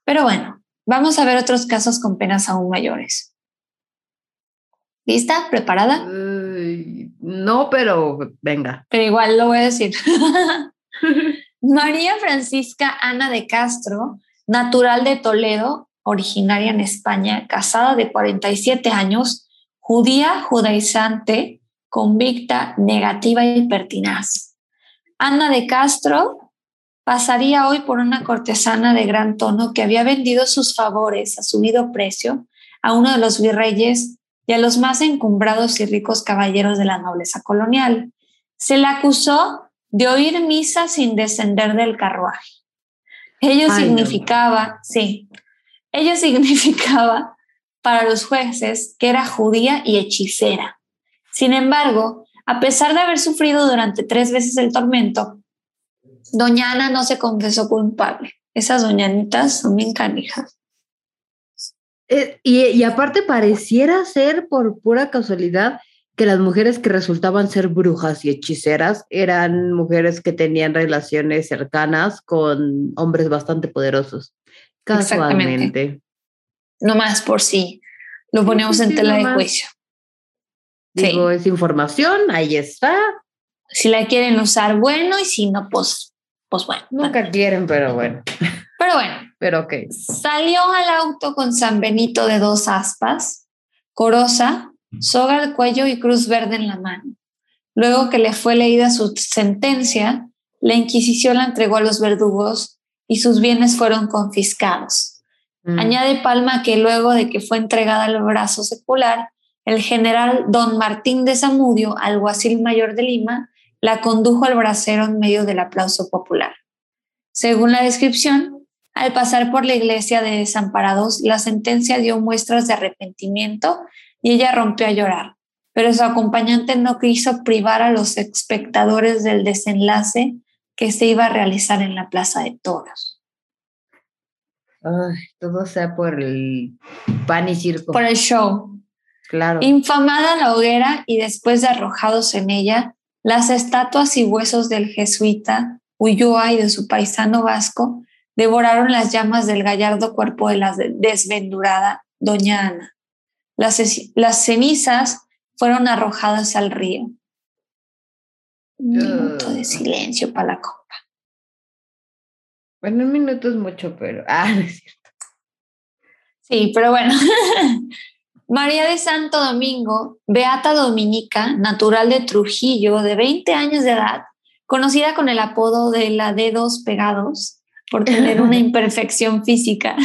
Pero 0.04 0.22
bueno, 0.22 0.62
vamos 0.86 1.18
a 1.18 1.24
ver 1.24 1.36
otros 1.36 1.66
casos 1.66 2.00
con 2.00 2.16
penas 2.16 2.48
aún 2.48 2.70
mayores. 2.70 3.34
¿Lista? 5.04 5.48
¿Preparada? 5.50 6.04
no, 6.06 7.70
pero 7.70 8.18
venga. 8.40 8.86
Pero 8.88 9.04
igual 9.04 9.36
lo 9.36 9.46
voy 9.46 9.58
a 9.58 9.62
decir. 9.62 9.94
María 11.60 12.16
Francisca 12.16 12.96
Ana 13.00 13.30
de 13.30 13.46
Castro, 13.46 14.20
natural 14.46 15.04
de 15.04 15.16
Toledo, 15.16 15.85
originaria 16.06 16.70
en 16.70 16.80
España, 16.80 17.46
casada 17.48 17.96
de 17.96 18.12
47 18.12 18.90
años, 18.90 19.48
judía 19.80 20.40
judaizante, 20.42 21.60
convicta, 21.88 22.74
negativa 22.78 23.44
y 23.44 23.66
pertinaz. 23.66 24.56
Ana 25.18 25.50
de 25.50 25.66
Castro 25.66 26.52
pasaría 27.02 27.68
hoy 27.68 27.80
por 27.80 27.98
una 27.98 28.22
cortesana 28.22 28.94
de 28.94 29.04
gran 29.04 29.36
tono 29.36 29.72
que 29.74 29.82
había 29.82 30.04
vendido 30.04 30.46
sus 30.46 30.76
favores 30.76 31.40
a 31.40 31.42
subido 31.42 31.90
precio 31.90 32.46
a 32.82 32.92
uno 32.92 33.10
de 33.10 33.18
los 33.18 33.40
virreyes 33.40 34.18
y 34.46 34.52
a 34.52 34.58
los 34.58 34.78
más 34.78 35.00
encumbrados 35.00 35.80
y 35.80 35.86
ricos 35.86 36.22
caballeros 36.22 36.78
de 36.78 36.84
la 36.84 36.98
nobleza 36.98 37.42
colonial. 37.42 38.12
Se 38.56 38.78
le 38.78 38.86
acusó 38.86 39.70
de 39.88 40.06
oír 40.06 40.40
misa 40.46 40.86
sin 40.86 41.16
descender 41.16 41.74
del 41.74 41.96
carruaje. 41.96 42.48
Ello 43.40 43.72
significaba, 43.72 44.78
sí, 44.82 45.28
ello 45.96 46.16
significaba 46.16 47.36
para 47.82 48.08
los 48.08 48.24
jueces 48.24 48.96
que 48.98 49.08
era 49.08 49.26
judía 49.26 49.82
y 49.84 49.98
hechicera. 49.98 50.80
Sin 51.32 51.52
embargo, 51.52 52.26
a 52.46 52.60
pesar 52.60 52.94
de 52.94 53.00
haber 53.00 53.18
sufrido 53.18 53.68
durante 53.68 54.02
tres 54.02 54.32
veces 54.32 54.56
el 54.56 54.72
tormento, 54.72 55.40
Doña 56.32 56.72
Ana 56.72 56.90
no 56.90 57.04
se 57.04 57.18
confesó 57.18 57.68
culpable. 57.68 58.32
Esas 58.54 58.82
doñanitas 58.82 59.60
son 59.60 59.76
bien 59.76 59.92
canijas. 59.92 60.56
Eh, 62.08 62.38
y, 62.42 62.82
aparte 62.84 63.22
pareciera 63.22 64.04
ser 64.04 64.46
por 64.48 64.80
pura 64.80 65.10
casualidad 65.10 65.80
que 66.14 66.24
las 66.24 66.38
mujeres 66.38 66.78
que 66.78 66.88
resultaban 66.88 67.50
ser 67.50 67.68
brujas 67.68 68.24
y 68.24 68.30
hechiceras 68.30 69.04
eran 69.10 69.72
mujeres 69.72 70.20
que 70.20 70.32
tenían 70.32 70.72
relaciones 70.72 71.48
cercanas 71.48 72.22
con 72.22 72.92
hombres 72.96 73.28
bastante 73.28 73.68
poderosos. 73.68 74.34
Casualmente. 74.86 76.00
No 76.80 76.94
más 76.94 77.20
por 77.22 77.40
sí. 77.40 77.82
Lo 78.30 78.44
ponemos 78.44 78.78
en 78.80 78.94
tela 78.94 79.16
de 79.16 79.24
juicio. 79.34 79.68
Digo, 80.94 81.30
es 81.30 81.46
información, 81.46 82.30
ahí 82.30 82.56
está. 82.56 82.96
Si 83.68 83.88
la 83.88 84.06
quieren 84.06 84.38
usar, 84.38 84.78
bueno, 84.78 85.18
y 85.18 85.24
si 85.24 85.50
no, 85.50 85.68
pues, 85.68 86.14
pues 86.48 86.66
bueno. 86.66 86.84
Nunca 86.90 87.30
quieren, 87.30 87.66
pero 87.66 87.94
bueno. 87.94 88.22
Pero 88.78 88.94
bueno, 88.94 89.32
pero 89.38 89.60
ok. 89.60 89.72
Salió 89.90 90.60
al 90.62 90.88
auto 91.00 91.34
con 91.34 91.52
San 91.52 91.80
Benito 91.80 92.26
de 92.26 92.38
dos 92.38 92.68
aspas, 92.68 93.48
corosa, 93.92 94.72
soga 95.00 95.42
al 95.42 95.54
cuello 95.54 95.86
y 95.86 95.98
cruz 95.98 96.28
verde 96.28 96.56
en 96.56 96.68
la 96.68 96.76
mano. 96.76 97.04
Luego 97.74 98.08
que 98.08 98.18
le 98.18 98.32
fue 98.32 98.54
leída 98.54 98.90
su 98.90 99.12
sentencia, 99.16 100.28
la 100.60 100.74
Inquisición 100.74 101.38
la 101.38 101.44
entregó 101.44 101.76
a 101.76 101.80
los 101.80 102.00
verdugos 102.00 102.75
y 103.08 103.16
sus 103.16 103.40
bienes 103.40 103.76
fueron 103.76 104.08
confiscados. 104.08 105.22
Mm. 105.64 105.78
Añade 105.78 106.20
Palma 106.22 106.62
que 106.62 106.76
luego 106.76 107.12
de 107.12 107.28
que 107.28 107.40
fue 107.40 107.58
entregada 107.58 108.04
al 108.04 108.22
brazo 108.22 108.62
secular, 108.62 109.30
el 109.64 109.80
general 109.82 110.46
don 110.48 110.78
Martín 110.78 111.24
de 111.24 111.34
Zamudio, 111.34 111.96
alguacil 111.98 112.62
mayor 112.62 112.94
de 112.94 113.02
Lima, 113.02 113.50
la 113.80 114.00
condujo 114.00 114.44
al 114.44 114.54
bracero 114.54 115.04
en 115.04 115.18
medio 115.18 115.44
del 115.44 115.58
aplauso 115.58 116.08
popular. 116.08 116.54
Según 117.32 117.72
la 117.72 117.82
descripción, 117.82 118.56
Al 118.96 119.12
pasar 119.12 119.50
por 119.50 119.66
la 119.66 119.74
iglesia 119.74 120.22
de 120.22 120.38
desamparados, 120.38 121.20
la 121.20 121.38
sentencia 121.38 121.98
dio 121.98 122.18
muestras 122.18 122.66
de 122.66 122.72
arrepentimiento 122.72 123.80
y 124.22 124.32
ella 124.32 124.52
rompió 124.52 124.86
a 124.86 124.90
llorar, 124.92 125.36
pero 125.74 125.92
su 125.92 126.02
acompañante 126.02 126.76
no 126.76 126.98
quiso 126.98 127.44
privar 127.44 127.82
a 127.82 127.90
los 127.90 128.16
espectadores 128.16 129.22
del 129.22 129.44
desenlace 129.44 130.36
que 130.76 130.92
se 130.92 131.06
iba 131.06 131.26
a 131.26 131.30
realizar 131.30 131.82
en 131.82 131.94
la 131.94 132.10
Plaza 132.10 132.42
de 132.42 132.58
Toros. 132.62 133.20
Ay, 134.82 135.16
todo 135.40 135.66
sea 135.66 135.96
por 135.96 136.22
el 136.22 136.78
pan 137.26 137.48
y 137.48 137.56
circo. 137.56 137.92
Por 137.92 138.04
el 138.04 138.16
show. 138.16 138.78
Claro. 139.28 139.58
Infamada 139.62 140.36
la 140.36 140.54
hoguera 140.54 141.02
y 141.06 141.18
después 141.18 141.62
de 141.62 141.68
arrojados 141.68 142.34
en 142.34 142.50
ella, 142.50 142.94
las 143.24 143.50
estatuas 143.50 144.16
y 144.16 144.24
huesos 144.24 144.68
del 144.68 144.86
jesuita 144.86 145.80
Ulloa 145.98 146.52
y 146.52 146.58
de 146.58 146.68
su 146.68 146.86
paisano 146.86 147.42
vasco 147.42 148.04
devoraron 148.36 148.92
las 148.92 149.10
llamas 149.10 149.46
del 149.46 149.62
gallardo 149.62 150.14
cuerpo 150.14 150.50
de 150.50 150.58
la 150.58 150.76
desventurada 150.76 152.04
doña 152.20 152.68
Ana. 152.68 152.96
Las, 153.56 153.80
las 154.14 154.44
cenizas 154.44 155.22
fueron 155.56 155.88
arrojadas 155.88 156.54
al 156.54 156.70
río. 156.70 157.10
Un 158.78 158.90
minuto 158.90 159.52
de 159.52 159.64
silencio 159.64 160.32
para 160.32 160.54
la 160.54 160.60
copa. 160.60 160.94
Bueno, 162.80 163.04
un 163.04 163.12
minuto 163.12 163.48
es 163.48 163.56
mucho, 163.56 163.96
pero... 163.96 164.24
Ah, 164.28 164.52
no 164.52 164.60
es 164.60 164.78
cierto. 164.78 165.10
Sí, 166.42 166.72
pero 166.74 166.90
bueno. 166.90 167.14
María 168.48 168.88
de 168.88 168.96
Santo 168.96 169.44
Domingo, 169.44 170.18
Beata 170.26 170.72
Dominica, 170.72 171.56
natural 171.56 172.10
de 172.10 172.20
Trujillo, 172.20 173.02
de 173.02 173.16
20 173.16 173.52
años 173.54 173.82
de 173.82 173.90
edad, 173.90 174.22
conocida 174.66 175.14
con 175.14 175.28
el 175.28 175.40
apodo 175.40 175.90
de 175.90 176.10
la 176.10 176.32
dedos 176.32 176.82
pegados 176.84 177.60
por 177.90 178.04
tener 178.04 178.40
una 178.40 178.56
imperfección 178.58 179.44
física, 179.44 179.96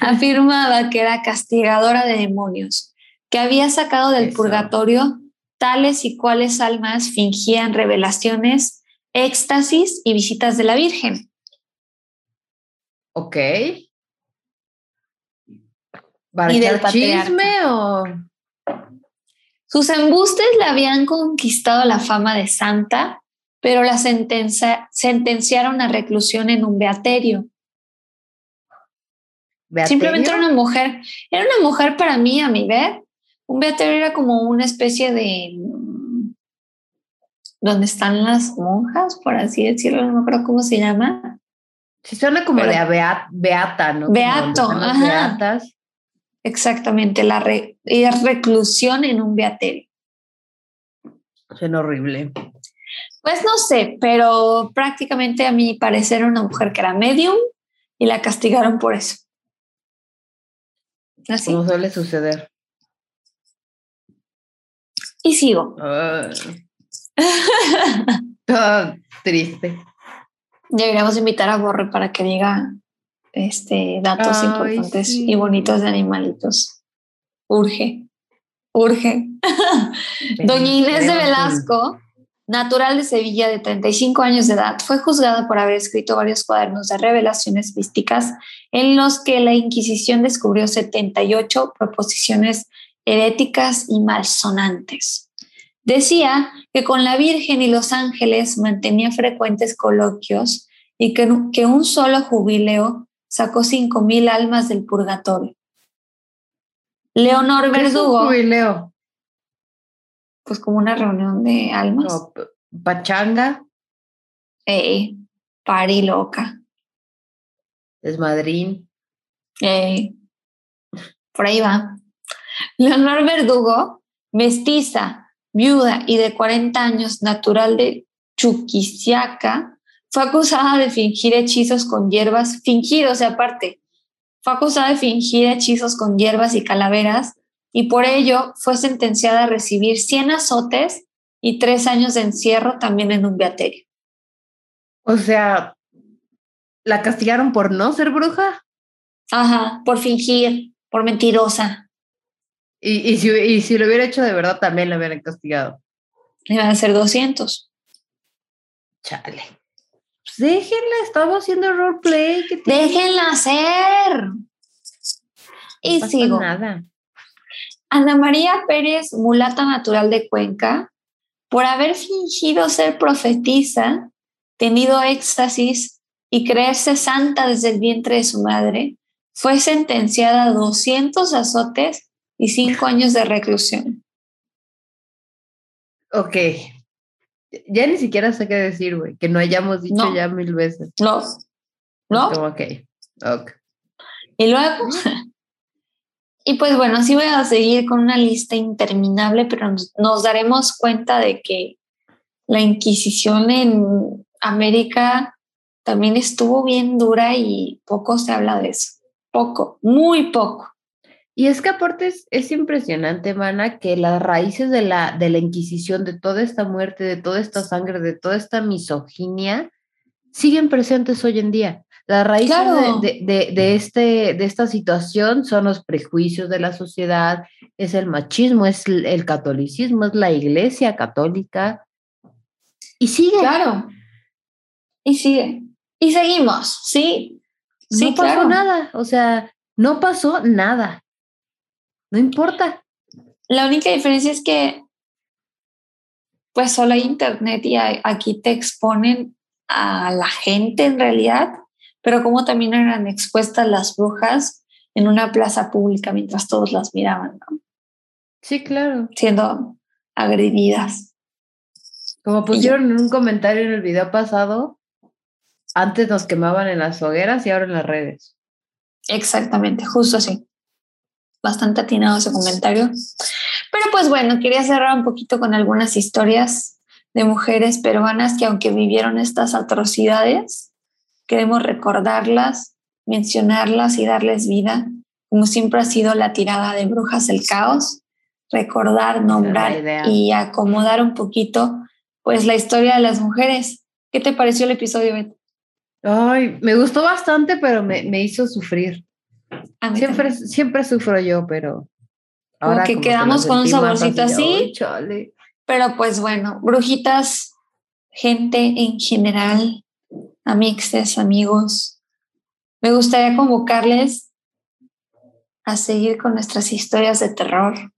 afirmaba 0.00 0.90
que 0.90 1.00
era 1.00 1.22
castigadora 1.22 2.04
de 2.04 2.18
demonios, 2.18 2.94
que 3.30 3.38
había 3.38 3.68
sacado 3.70 4.10
del 4.10 4.32
purgatorio 4.32 5.19
tales 5.60 6.04
y 6.04 6.16
cuales 6.16 6.60
almas 6.60 7.10
fingían 7.10 7.74
revelaciones, 7.74 8.82
éxtasis 9.12 10.02
y 10.04 10.14
visitas 10.14 10.56
de 10.56 10.64
la 10.64 10.74
Virgen. 10.74 11.30
Ok. 13.12 13.36
¿Para 16.32 16.52
¿Y 16.52 16.58
del 16.58 16.80
chisme 16.90 17.64
o...? 17.66 18.04
Sus 19.66 19.88
embustes 19.90 20.46
le 20.58 20.64
habían 20.64 21.06
conquistado 21.06 21.84
la 21.84 22.00
fama 22.00 22.36
de 22.36 22.48
santa 22.48 23.20
pero 23.60 23.82
la 23.82 23.98
sentenciaron 23.98 25.80
a 25.80 25.88
reclusión 25.88 26.50
en 26.50 26.64
un 26.64 26.78
beaterio. 26.78 27.46
Simplemente 29.86 30.30
era 30.30 30.38
una 30.38 30.50
mujer, 30.50 31.00
era 31.30 31.44
una 31.44 31.68
mujer 31.68 31.96
para 31.96 32.16
mí, 32.16 32.40
a 32.40 32.48
mi 32.48 32.66
ver. 32.66 33.04
Un 33.50 33.58
beaterio 33.58 33.94
era 33.94 34.12
como 34.12 34.42
una 34.42 34.64
especie 34.64 35.12
de 35.12 35.56
mm, 35.58 36.34
donde 37.60 37.84
están 37.84 38.22
las 38.22 38.56
monjas, 38.56 39.18
por 39.24 39.34
así 39.34 39.66
decirlo, 39.66 40.04
no 40.04 40.12
me 40.12 40.20
acuerdo 40.20 40.46
cómo 40.46 40.62
se 40.62 40.78
llama. 40.78 41.40
Sí, 42.04 42.14
suena 42.14 42.44
como 42.44 42.62
de 42.62 43.26
beata, 43.32 43.92
¿no? 43.92 44.08
Beato, 44.08 44.70
ajá. 44.70 45.58
Exactamente, 46.44 47.24
la 47.24 47.40
reclusión 48.22 49.02
en 49.02 49.20
un 49.20 49.34
beaterio. 49.34 49.88
Suena 51.58 51.80
horrible. 51.80 52.30
Pues 53.20 53.42
no 53.44 53.58
sé, 53.58 53.98
pero 54.00 54.70
prácticamente 54.72 55.44
a 55.44 55.50
mi 55.50 55.74
parecer 55.74 56.24
una 56.24 56.44
mujer 56.44 56.72
que 56.72 56.82
era 56.82 56.94
medium 56.94 57.36
y 57.98 58.06
la 58.06 58.22
castigaron 58.22 58.78
por 58.78 58.94
eso. 58.94 59.16
Así. 61.28 61.50
Como 61.50 61.66
suele 61.66 61.90
suceder. 61.90 62.48
Y 65.30 65.34
sigo. 65.34 65.76
triste. 69.22 69.78
Deberíamos 70.68 71.16
invitar 71.16 71.48
a 71.48 71.56
Borre 71.56 71.88
para 71.88 72.10
que 72.10 72.24
diga 72.24 72.74
este, 73.32 74.00
datos 74.02 74.42
importantes 74.42 75.10
y 75.10 75.36
bonitos 75.36 75.82
de 75.82 75.88
animalitos. 75.88 76.82
Urge, 77.48 78.08
urge. 78.74 79.28
Doña 80.44 80.72
Inés 80.72 81.06
de 81.06 81.14
Velasco 81.14 82.00
natural 82.50 82.96
de 82.96 83.04
Sevilla 83.04 83.48
de 83.48 83.60
35 83.60 84.22
años 84.22 84.48
de 84.48 84.54
edad, 84.54 84.76
fue 84.84 84.98
juzgada 84.98 85.46
por 85.46 85.60
haber 85.60 85.76
escrito 85.76 86.16
varios 86.16 86.42
cuadernos 86.42 86.88
de 86.88 86.98
revelaciones 86.98 87.76
místicas 87.76 88.32
en 88.72 88.96
los 88.96 89.22
que 89.22 89.38
la 89.38 89.54
Inquisición 89.54 90.24
descubrió 90.24 90.66
78 90.66 91.74
proposiciones 91.78 92.66
heréticas 93.10 93.86
y 93.88 94.00
malsonantes. 94.00 95.30
Decía 95.82 96.52
que 96.72 96.84
con 96.84 97.04
la 97.04 97.16
Virgen 97.16 97.62
y 97.62 97.68
los 97.68 97.92
ángeles 97.92 98.58
mantenía 98.58 99.10
frecuentes 99.10 99.76
coloquios 99.76 100.68
y 100.98 101.14
que, 101.14 101.28
que 101.52 101.66
un 101.66 101.84
solo 101.84 102.20
jubileo 102.20 103.08
sacó 103.28 103.60
5.000 103.60 104.28
almas 104.28 104.68
del 104.68 104.84
purgatorio. 104.84 105.54
Leonor 107.14 107.70
Verdugo. 107.72 108.26
jubileo? 108.26 108.90
pues 110.44 110.58
como 110.58 110.78
una 110.78 110.96
reunión 110.96 111.44
de 111.44 111.70
almas. 111.70 112.28
pachanga. 112.82 113.64
Eh, 114.66 115.14
pari 115.64 116.02
loca. 116.02 116.60
Desmadrín. 118.02 118.88
Eh, 119.60 120.12
por 121.32 121.46
ahí 121.46 121.60
va. 121.60 121.96
Leonor 122.78 123.24
Verdugo, 123.24 124.02
mestiza, 124.32 125.28
viuda 125.52 126.04
y 126.06 126.16
de 126.16 126.34
40 126.34 126.82
años, 126.82 127.22
natural 127.22 127.76
de 127.76 128.06
Chuquisiaca, 128.36 129.78
fue 130.10 130.24
acusada 130.24 130.78
de 130.78 130.90
fingir 130.90 131.34
hechizos 131.34 131.84
con 131.84 132.10
hierbas, 132.10 132.62
fingir, 132.62 133.06
o 133.06 133.14
sea, 133.14 133.28
aparte, 133.28 133.80
fue 134.42 134.54
acusada 134.54 134.90
de 134.90 134.96
fingir 134.96 135.46
hechizos 135.46 135.96
con 135.96 136.18
hierbas 136.18 136.54
y 136.54 136.64
calaveras 136.64 137.34
y 137.72 137.88
por 137.88 138.04
ello 138.04 138.54
fue 138.56 138.76
sentenciada 138.76 139.44
a 139.44 139.46
recibir 139.46 139.98
100 139.98 140.32
azotes 140.32 141.04
y 141.40 141.58
tres 141.58 141.86
años 141.86 142.14
de 142.14 142.22
encierro 142.22 142.78
también 142.78 143.12
en 143.12 143.24
un 143.26 143.36
beaterio. 143.36 143.84
O 145.04 145.16
sea, 145.16 145.76
¿la 146.84 147.02
castigaron 147.02 147.52
por 147.52 147.70
no 147.70 147.92
ser 147.92 148.10
bruja? 148.10 148.64
Ajá, 149.30 149.82
por 149.84 149.98
fingir, 149.98 150.74
por 150.90 151.04
mentirosa. 151.04 151.89
Y, 152.80 153.18
si, 153.18 153.60
si 153.60 153.76
lo 153.76 153.86
hubiera 153.86 154.04
hecho 154.04 154.22
de 154.22 154.32
verdad, 154.32 154.58
también 154.58 154.88
la 154.88 154.96
hubieran 154.96 155.20
castigado. 155.20 155.80
Iban 156.44 156.68
a 156.68 156.74
ser 156.74 156.94
200. 156.94 157.70
Chale. 159.02 159.42
Pues 160.24 160.36
déjenla, 160.38 160.94
estamos 161.04 161.42
haciendo 161.42 161.72
roleplay. 161.72 162.44
Déjenla 162.64 163.30
hacer. 163.30 164.30
y 165.82 166.00
sigo. 166.02 166.40
Nada. 166.40 166.84
Ana 167.90 168.16
María 168.16 168.62
Pérez, 168.66 169.12
mulata 169.12 169.64
natural 169.64 170.10
de 170.10 170.28
Cuenca, 170.28 170.92
por 171.48 171.64
haber 171.64 171.96
fingido 171.96 172.68
ser 172.68 172.98
profetisa, 172.98 174.10
tenido 174.56 175.02
éxtasis 175.02 176.00
y 176.30 176.44
creerse 176.44 176.94
santa 176.94 177.48
desde 177.48 177.70
el 177.70 177.80
vientre 177.80 178.16
de 178.16 178.24
su 178.24 178.42
madre, 178.42 178.96
fue 179.34 179.58
sentenciada 179.58 180.44
a 180.44 180.52
200 180.52 181.34
azotes 181.34 182.09
y 182.40 182.48
5 182.48 182.86
años 182.86 183.12
de 183.12 183.24
reclusión. 183.24 184.02
Ok. 186.12 186.36
Ya 187.68 187.86
ni 187.86 187.98
siquiera 187.98 188.32
sé 188.32 188.48
qué 188.48 188.54
decir, 188.54 188.96
güey, 188.96 189.16
que 189.16 189.28
no 189.28 189.38
hayamos 189.38 189.82
dicho 189.82 190.14
ya 190.14 190.28
mil 190.28 190.54
veces. 190.54 190.90
No. 191.00 191.22
¿No? 192.08 192.28
Ok. 192.46 192.60
Ok. 193.22 193.52
Y 194.38 194.50
luego, 194.50 194.88
Y 196.44 196.54
pues 196.54 196.76
bueno, 196.76 197.02
sí 197.02 197.14
voy 197.14 197.24
a 197.24 197.44
seguir 197.44 197.86
con 197.86 198.00
una 198.00 198.16
lista 198.16 198.56
interminable, 198.56 199.44
pero 199.44 199.70
nos, 199.98 200.22
daremos 200.22 200.76
cuenta 200.76 201.18
de 201.18 201.42
que 201.42 201.76
la 202.46 202.60
Inquisición 202.60 203.50
en 203.50 204.26
América 204.40 205.36
también 205.84 206.16
estuvo 206.16 206.64
bien 206.64 206.98
dura 206.98 207.36
y 207.36 207.82
poco 207.84 208.16
se 208.16 208.32
habla 208.32 208.60
de 208.60 208.70
eso. 208.70 208.92
Poco, 209.30 209.78
muy 209.82 210.32
poco. 210.32 210.72
Y 211.40 211.46
es 211.46 211.62
que 211.62 211.70
aparte 211.70 212.12
es, 212.30 212.52
impresionante, 212.52 213.32
Mana, 213.32 213.78
que 213.78 213.96
las 213.96 214.20
raíces 214.20 214.68
de 214.68 214.82
la, 214.82 215.16
de 215.18 215.30
la 215.30 215.38
Inquisición, 215.38 216.04
de 216.04 216.12
toda 216.12 216.42
esta 216.42 216.64
muerte, 216.64 217.02
de 217.02 217.16
toda 217.16 217.40
esta 217.40 217.62
sangre, 217.62 217.98
de 217.98 218.12
toda 218.12 218.36
esta 218.36 218.60
misoginia, 218.60 219.70
siguen 220.34 220.68
presentes 220.68 221.24
hoy 221.24 221.38
en 221.38 221.50
día. 221.50 221.82
Las 222.06 222.26
raíces 222.26 222.58
de, 223.00 223.74
este, 223.74 224.34
de 224.34 224.44
esta 224.44 224.66
situación 224.66 225.46
son 225.46 225.64
los 225.64 225.82
prejuicios 225.82 226.50
de 226.50 226.60
la 226.60 226.74
sociedad, 226.74 227.44
es 227.78 227.94
el 227.94 228.04
machismo, 228.04 228.66
es 228.66 228.86
el, 228.86 229.24
catolicismo, 229.24 230.04
es 230.04 230.14
la 230.14 230.30
iglesia 230.32 230.94
católica. 230.94 231.86
Y 232.98 233.08
sigue. 233.08 233.38
Claro. 233.38 233.88
Y 235.02 235.14
sigue. 235.14 235.62
Y 235.98 236.12
seguimos, 236.12 236.80
¿sí? 236.84 237.40
no 237.88 238.14
pasó 238.14 238.44
nada. 238.46 238.90
O 238.92 239.06
sea, 239.06 239.50
no 239.74 240.00
pasó 240.00 240.42
nada. 240.44 241.02
No 242.10 242.18
importa. 242.18 242.84
La 243.48 243.66
única 243.66 243.90
diferencia 243.90 244.30
es 244.30 244.42
que 244.42 244.84
pues 246.52 246.72
solo 246.72 246.94
hay 246.94 247.02
internet 247.02 247.64
y 247.64 247.76
aquí 247.76 248.40
te 248.40 248.50
exponen 248.50 249.36
a 249.68 250.12
la 250.12 250.26
gente 250.26 250.84
en 250.84 250.98
realidad, 250.98 251.52
pero 252.02 252.22
como 252.22 252.44
también 252.44 252.74
eran 252.74 253.06
expuestas 253.06 253.68
las 253.68 253.94
brujas 253.96 254.64
en 254.94 255.06
una 255.06 255.30
plaza 255.30 255.70
pública 255.70 256.12
mientras 256.12 256.48
todos 256.48 256.72
las 256.72 256.92
miraban, 256.92 257.38
¿no? 257.38 257.58
Sí, 258.42 258.64
claro. 258.64 259.08
Siendo 259.14 259.76
agredidas. 260.16 261.14
Como 262.24 262.44
pusieron 262.44 262.90
en 262.90 263.00
un 263.00 263.08
comentario 263.08 263.62
en 263.62 263.72
el 263.72 263.82
video 263.82 264.10
pasado, 264.10 264.78
antes 265.74 266.08
nos 266.08 266.26
quemaban 266.26 266.68
en 266.68 266.80
las 266.80 267.00
hogueras 267.02 267.46
y 267.46 267.50
ahora 267.50 267.66
en 267.66 267.72
las 267.72 267.86
redes. 267.86 268.36
Exactamente, 269.08 269.84
justo 269.86 270.16
así. 270.16 270.46
Bastante 271.42 271.80
atinado 271.80 272.18
ese 272.18 272.32
comentario. 272.32 272.90
Pero 273.72 273.84
pues 273.92 274.08
bueno, 274.08 274.40
quería 274.40 274.62
cerrar 274.62 274.96
un 274.96 275.04
poquito 275.04 275.40
con 275.40 275.54
algunas 275.54 275.96
historias 275.96 276.80
de 277.14 277.24
mujeres 277.24 277.78
peruanas 277.78 278.36
que 278.38 278.44
aunque 278.44 278.70
vivieron 278.70 279.18
estas 279.18 279.54
atrocidades, 279.54 280.72
queremos 281.26 281.62
recordarlas, 281.62 282.76
mencionarlas 283.06 283.98
y 283.98 284.06
darles 284.06 284.48
vida, 284.48 284.86
como 285.28 285.46
siempre 285.46 285.80
ha 285.80 285.84
sido 285.84 286.14
la 286.14 286.32
tirada 286.32 286.72
de 286.74 286.86
Brujas 286.86 287.28
del 287.28 287.46
Caos, 287.46 288.02
recordar, 288.50 289.24
nombrar 289.24 290.06
y 290.08 290.32
acomodar 290.32 291.00
un 291.00 291.14
poquito 291.14 291.78
pues 292.22 292.44
la 292.44 292.54
historia 292.54 292.96
de 292.96 293.02
las 293.02 293.20
mujeres. 293.20 293.84
¿Qué 294.12 294.20
te 294.20 294.32
pareció 294.32 294.66
el 294.66 294.72
episodio, 294.72 295.14
Beth? 295.14 295.36
Ay, 296.02 296.58
me 296.62 296.74
gustó 296.74 297.02
bastante, 297.02 297.56
pero 297.58 297.82
me, 297.82 298.02
me 298.02 298.22
hizo 298.22 298.46
sufrir. 298.46 299.04
Siempre, 299.94 300.32
siempre 300.32 300.84
sufro 300.84 301.18
yo, 301.20 301.46
pero 301.46 301.88
Ahora 302.60 302.84
que 302.84 303.00
quedamos 303.00 303.46
con 303.46 303.60
un 303.60 303.68
saborcito 303.68 304.22
así. 304.22 304.72
Pero 305.64 305.96
pues 305.96 306.20
bueno, 306.20 306.60
brujitas, 306.62 307.54
gente 308.10 308.58
en 308.76 308.98
general, 308.98 309.84
amixes, 310.44 311.16
amigos, 311.16 312.02
me 312.82 312.92
gustaría 312.92 313.36
convocarles 313.36 314.30
a 315.64 315.76
seguir 315.76 316.18
con 316.18 316.34
nuestras 316.34 316.72
historias 316.72 317.20
de 317.20 317.30
terror 317.30 317.92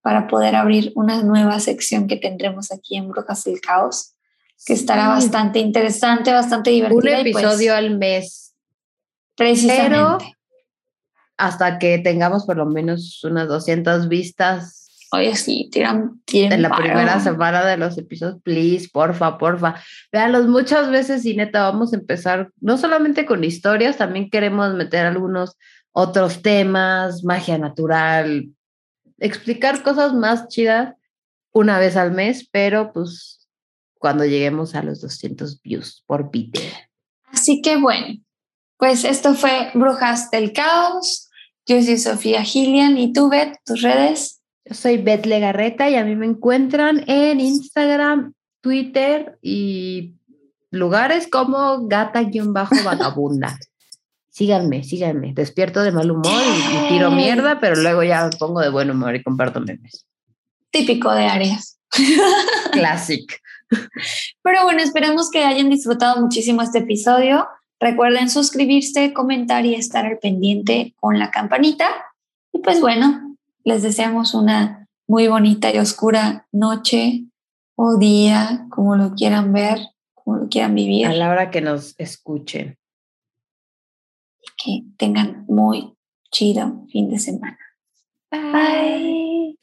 para 0.00 0.28
poder 0.28 0.54
abrir 0.54 0.92
una 0.94 1.22
nueva 1.22 1.58
sección 1.58 2.06
que 2.06 2.16
tendremos 2.16 2.70
aquí 2.70 2.96
en 2.96 3.08
Brujas 3.08 3.44
del 3.44 3.60
Caos, 3.60 4.14
que 4.64 4.74
estará 4.74 5.08
bastante 5.08 5.58
interesante, 5.58 6.32
bastante 6.32 6.70
divertida. 6.70 7.18
Un 7.18 7.32
pues 7.32 7.36
episodio 7.36 7.74
al 7.74 7.98
mes. 7.98 8.54
Precisamente 9.34 10.37
hasta 11.38 11.78
que 11.78 11.98
tengamos 11.98 12.44
por 12.44 12.56
lo 12.56 12.66
menos 12.66 13.22
unas 13.24 13.48
200 13.48 14.08
vistas. 14.08 15.06
Oye, 15.12 15.34
sí, 15.36 15.70
tiran 15.72 16.20
tiempo. 16.26 16.54
En 16.54 16.62
la 16.62 16.76
primera 16.76 17.18
semana 17.20 17.64
de 17.64 17.78
los 17.78 17.96
episodios, 17.96 18.42
please, 18.42 18.90
porfa, 18.92 19.38
porfa. 19.38 19.76
Veanlos 20.12 20.46
muchas 20.48 20.90
veces 20.90 21.24
y 21.24 21.34
neta, 21.34 21.62
vamos 21.62 21.94
a 21.94 21.96
empezar 21.96 22.50
no 22.60 22.76
solamente 22.76 23.24
con 23.24 23.42
historias, 23.42 23.96
también 23.96 24.28
queremos 24.28 24.74
meter 24.74 25.06
algunos 25.06 25.56
otros 25.92 26.42
temas, 26.42 27.24
magia 27.24 27.56
natural, 27.56 28.50
explicar 29.18 29.82
cosas 29.82 30.12
más 30.12 30.48
chidas 30.48 30.94
una 31.52 31.78
vez 31.78 31.96
al 31.96 32.12
mes, 32.12 32.46
pero 32.50 32.92
pues 32.92 33.48
cuando 33.94 34.24
lleguemos 34.24 34.74
a 34.74 34.82
los 34.82 35.00
200 35.00 35.62
views 35.62 36.04
por 36.06 36.30
video. 36.30 36.72
Así 37.32 37.62
que 37.62 37.76
bueno, 37.76 38.18
pues 38.76 39.04
esto 39.04 39.34
fue 39.34 39.70
Brujas 39.74 40.30
del 40.30 40.52
Caos. 40.52 41.27
Yo 41.68 41.82
soy 41.82 41.98
Sofía 41.98 42.42
Gillian 42.44 42.96
y 42.96 43.12
tú, 43.12 43.28
Beth, 43.28 43.58
tus 43.66 43.82
redes. 43.82 44.40
Yo 44.64 44.74
soy 44.74 44.96
Beth 44.96 45.26
Legarreta 45.26 45.90
y 45.90 45.96
a 45.96 46.04
mí 46.04 46.16
me 46.16 46.24
encuentran 46.24 47.04
en 47.06 47.40
Instagram, 47.40 48.32
Twitter 48.62 49.38
y 49.42 50.14
lugares 50.70 51.28
como 51.28 51.86
gata-vagabunda. 51.86 53.58
síganme, 54.30 54.82
síganme. 54.82 55.34
Despierto 55.34 55.82
de 55.82 55.92
mal 55.92 56.10
humor 56.10 56.40
y, 56.42 56.88
tiro 56.88 57.10
mierda, 57.10 57.60
pero 57.60 57.76
luego 57.76 58.02
ya 58.02 58.30
pongo 58.38 58.60
de 58.60 58.70
buen 58.70 58.90
humor 58.90 59.14
y 59.14 59.22
comparto 59.22 59.60
memes. 59.60 60.06
Típico 60.70 61.12
de 61.12 61.26
Arias. 61.26 61.78
Classic. 62.72 63.42
Pero 64.42 64.64
bueno, 64.64 64.80
esperemos 64.80 65.30
que 65.30 65.44
hayan 65.44 65.68
disfrutado 65.68 66.20
muchísimo 66.20 66.62
este 66.62 66.78
episodio. 66.78 67.46
Recuerden 67.80 68.28
suscribirse, 68.28 69.12
comentar 69.12 69.64
y 69.64 69.74
estar 69.74 70.04
al 70.04 70.18
pendiente 70.18 70.94
con 71.00 71.18
la 71.18 71.30
campanita. 71.30 71.88
Y 72.52 72.58
pues 72.58 72.80
bueno, 72.80 73.36
les 73.64 73.82
deseamos 73.82 74.34
una 74.34 74.88
muy 75.06 75.28
bonita 75.28 75.72
y 75.72 75.78
oscura 75.78 76.46
noche 76.52 77.24
o 77.76 77.96
día, 77.96 78.66
como 78.70 78.96
lo 78.96 79.14
quieran 79.14 79.52
ver, 79.52 79.78
como 80.14 80.36
lo 80.36 80.48
quieran 80.48 80.74
vivir. 80.74 81.06
A 81.06 81.14
la 81.14 81.30
hora 81.30 81.50
que 81.50 81.60
nos 81.60 81.94
escuchen. 81.98 82.76
Y 84.40 84.46
que 84.56 84.90
tengan 84.96 85.44
muy 85.48 85.94
chido 86.30 86.84
fin 86.90 87.08
de 87.08 87.18
semana. 87.18 87.58
Bye. 88.30 89.58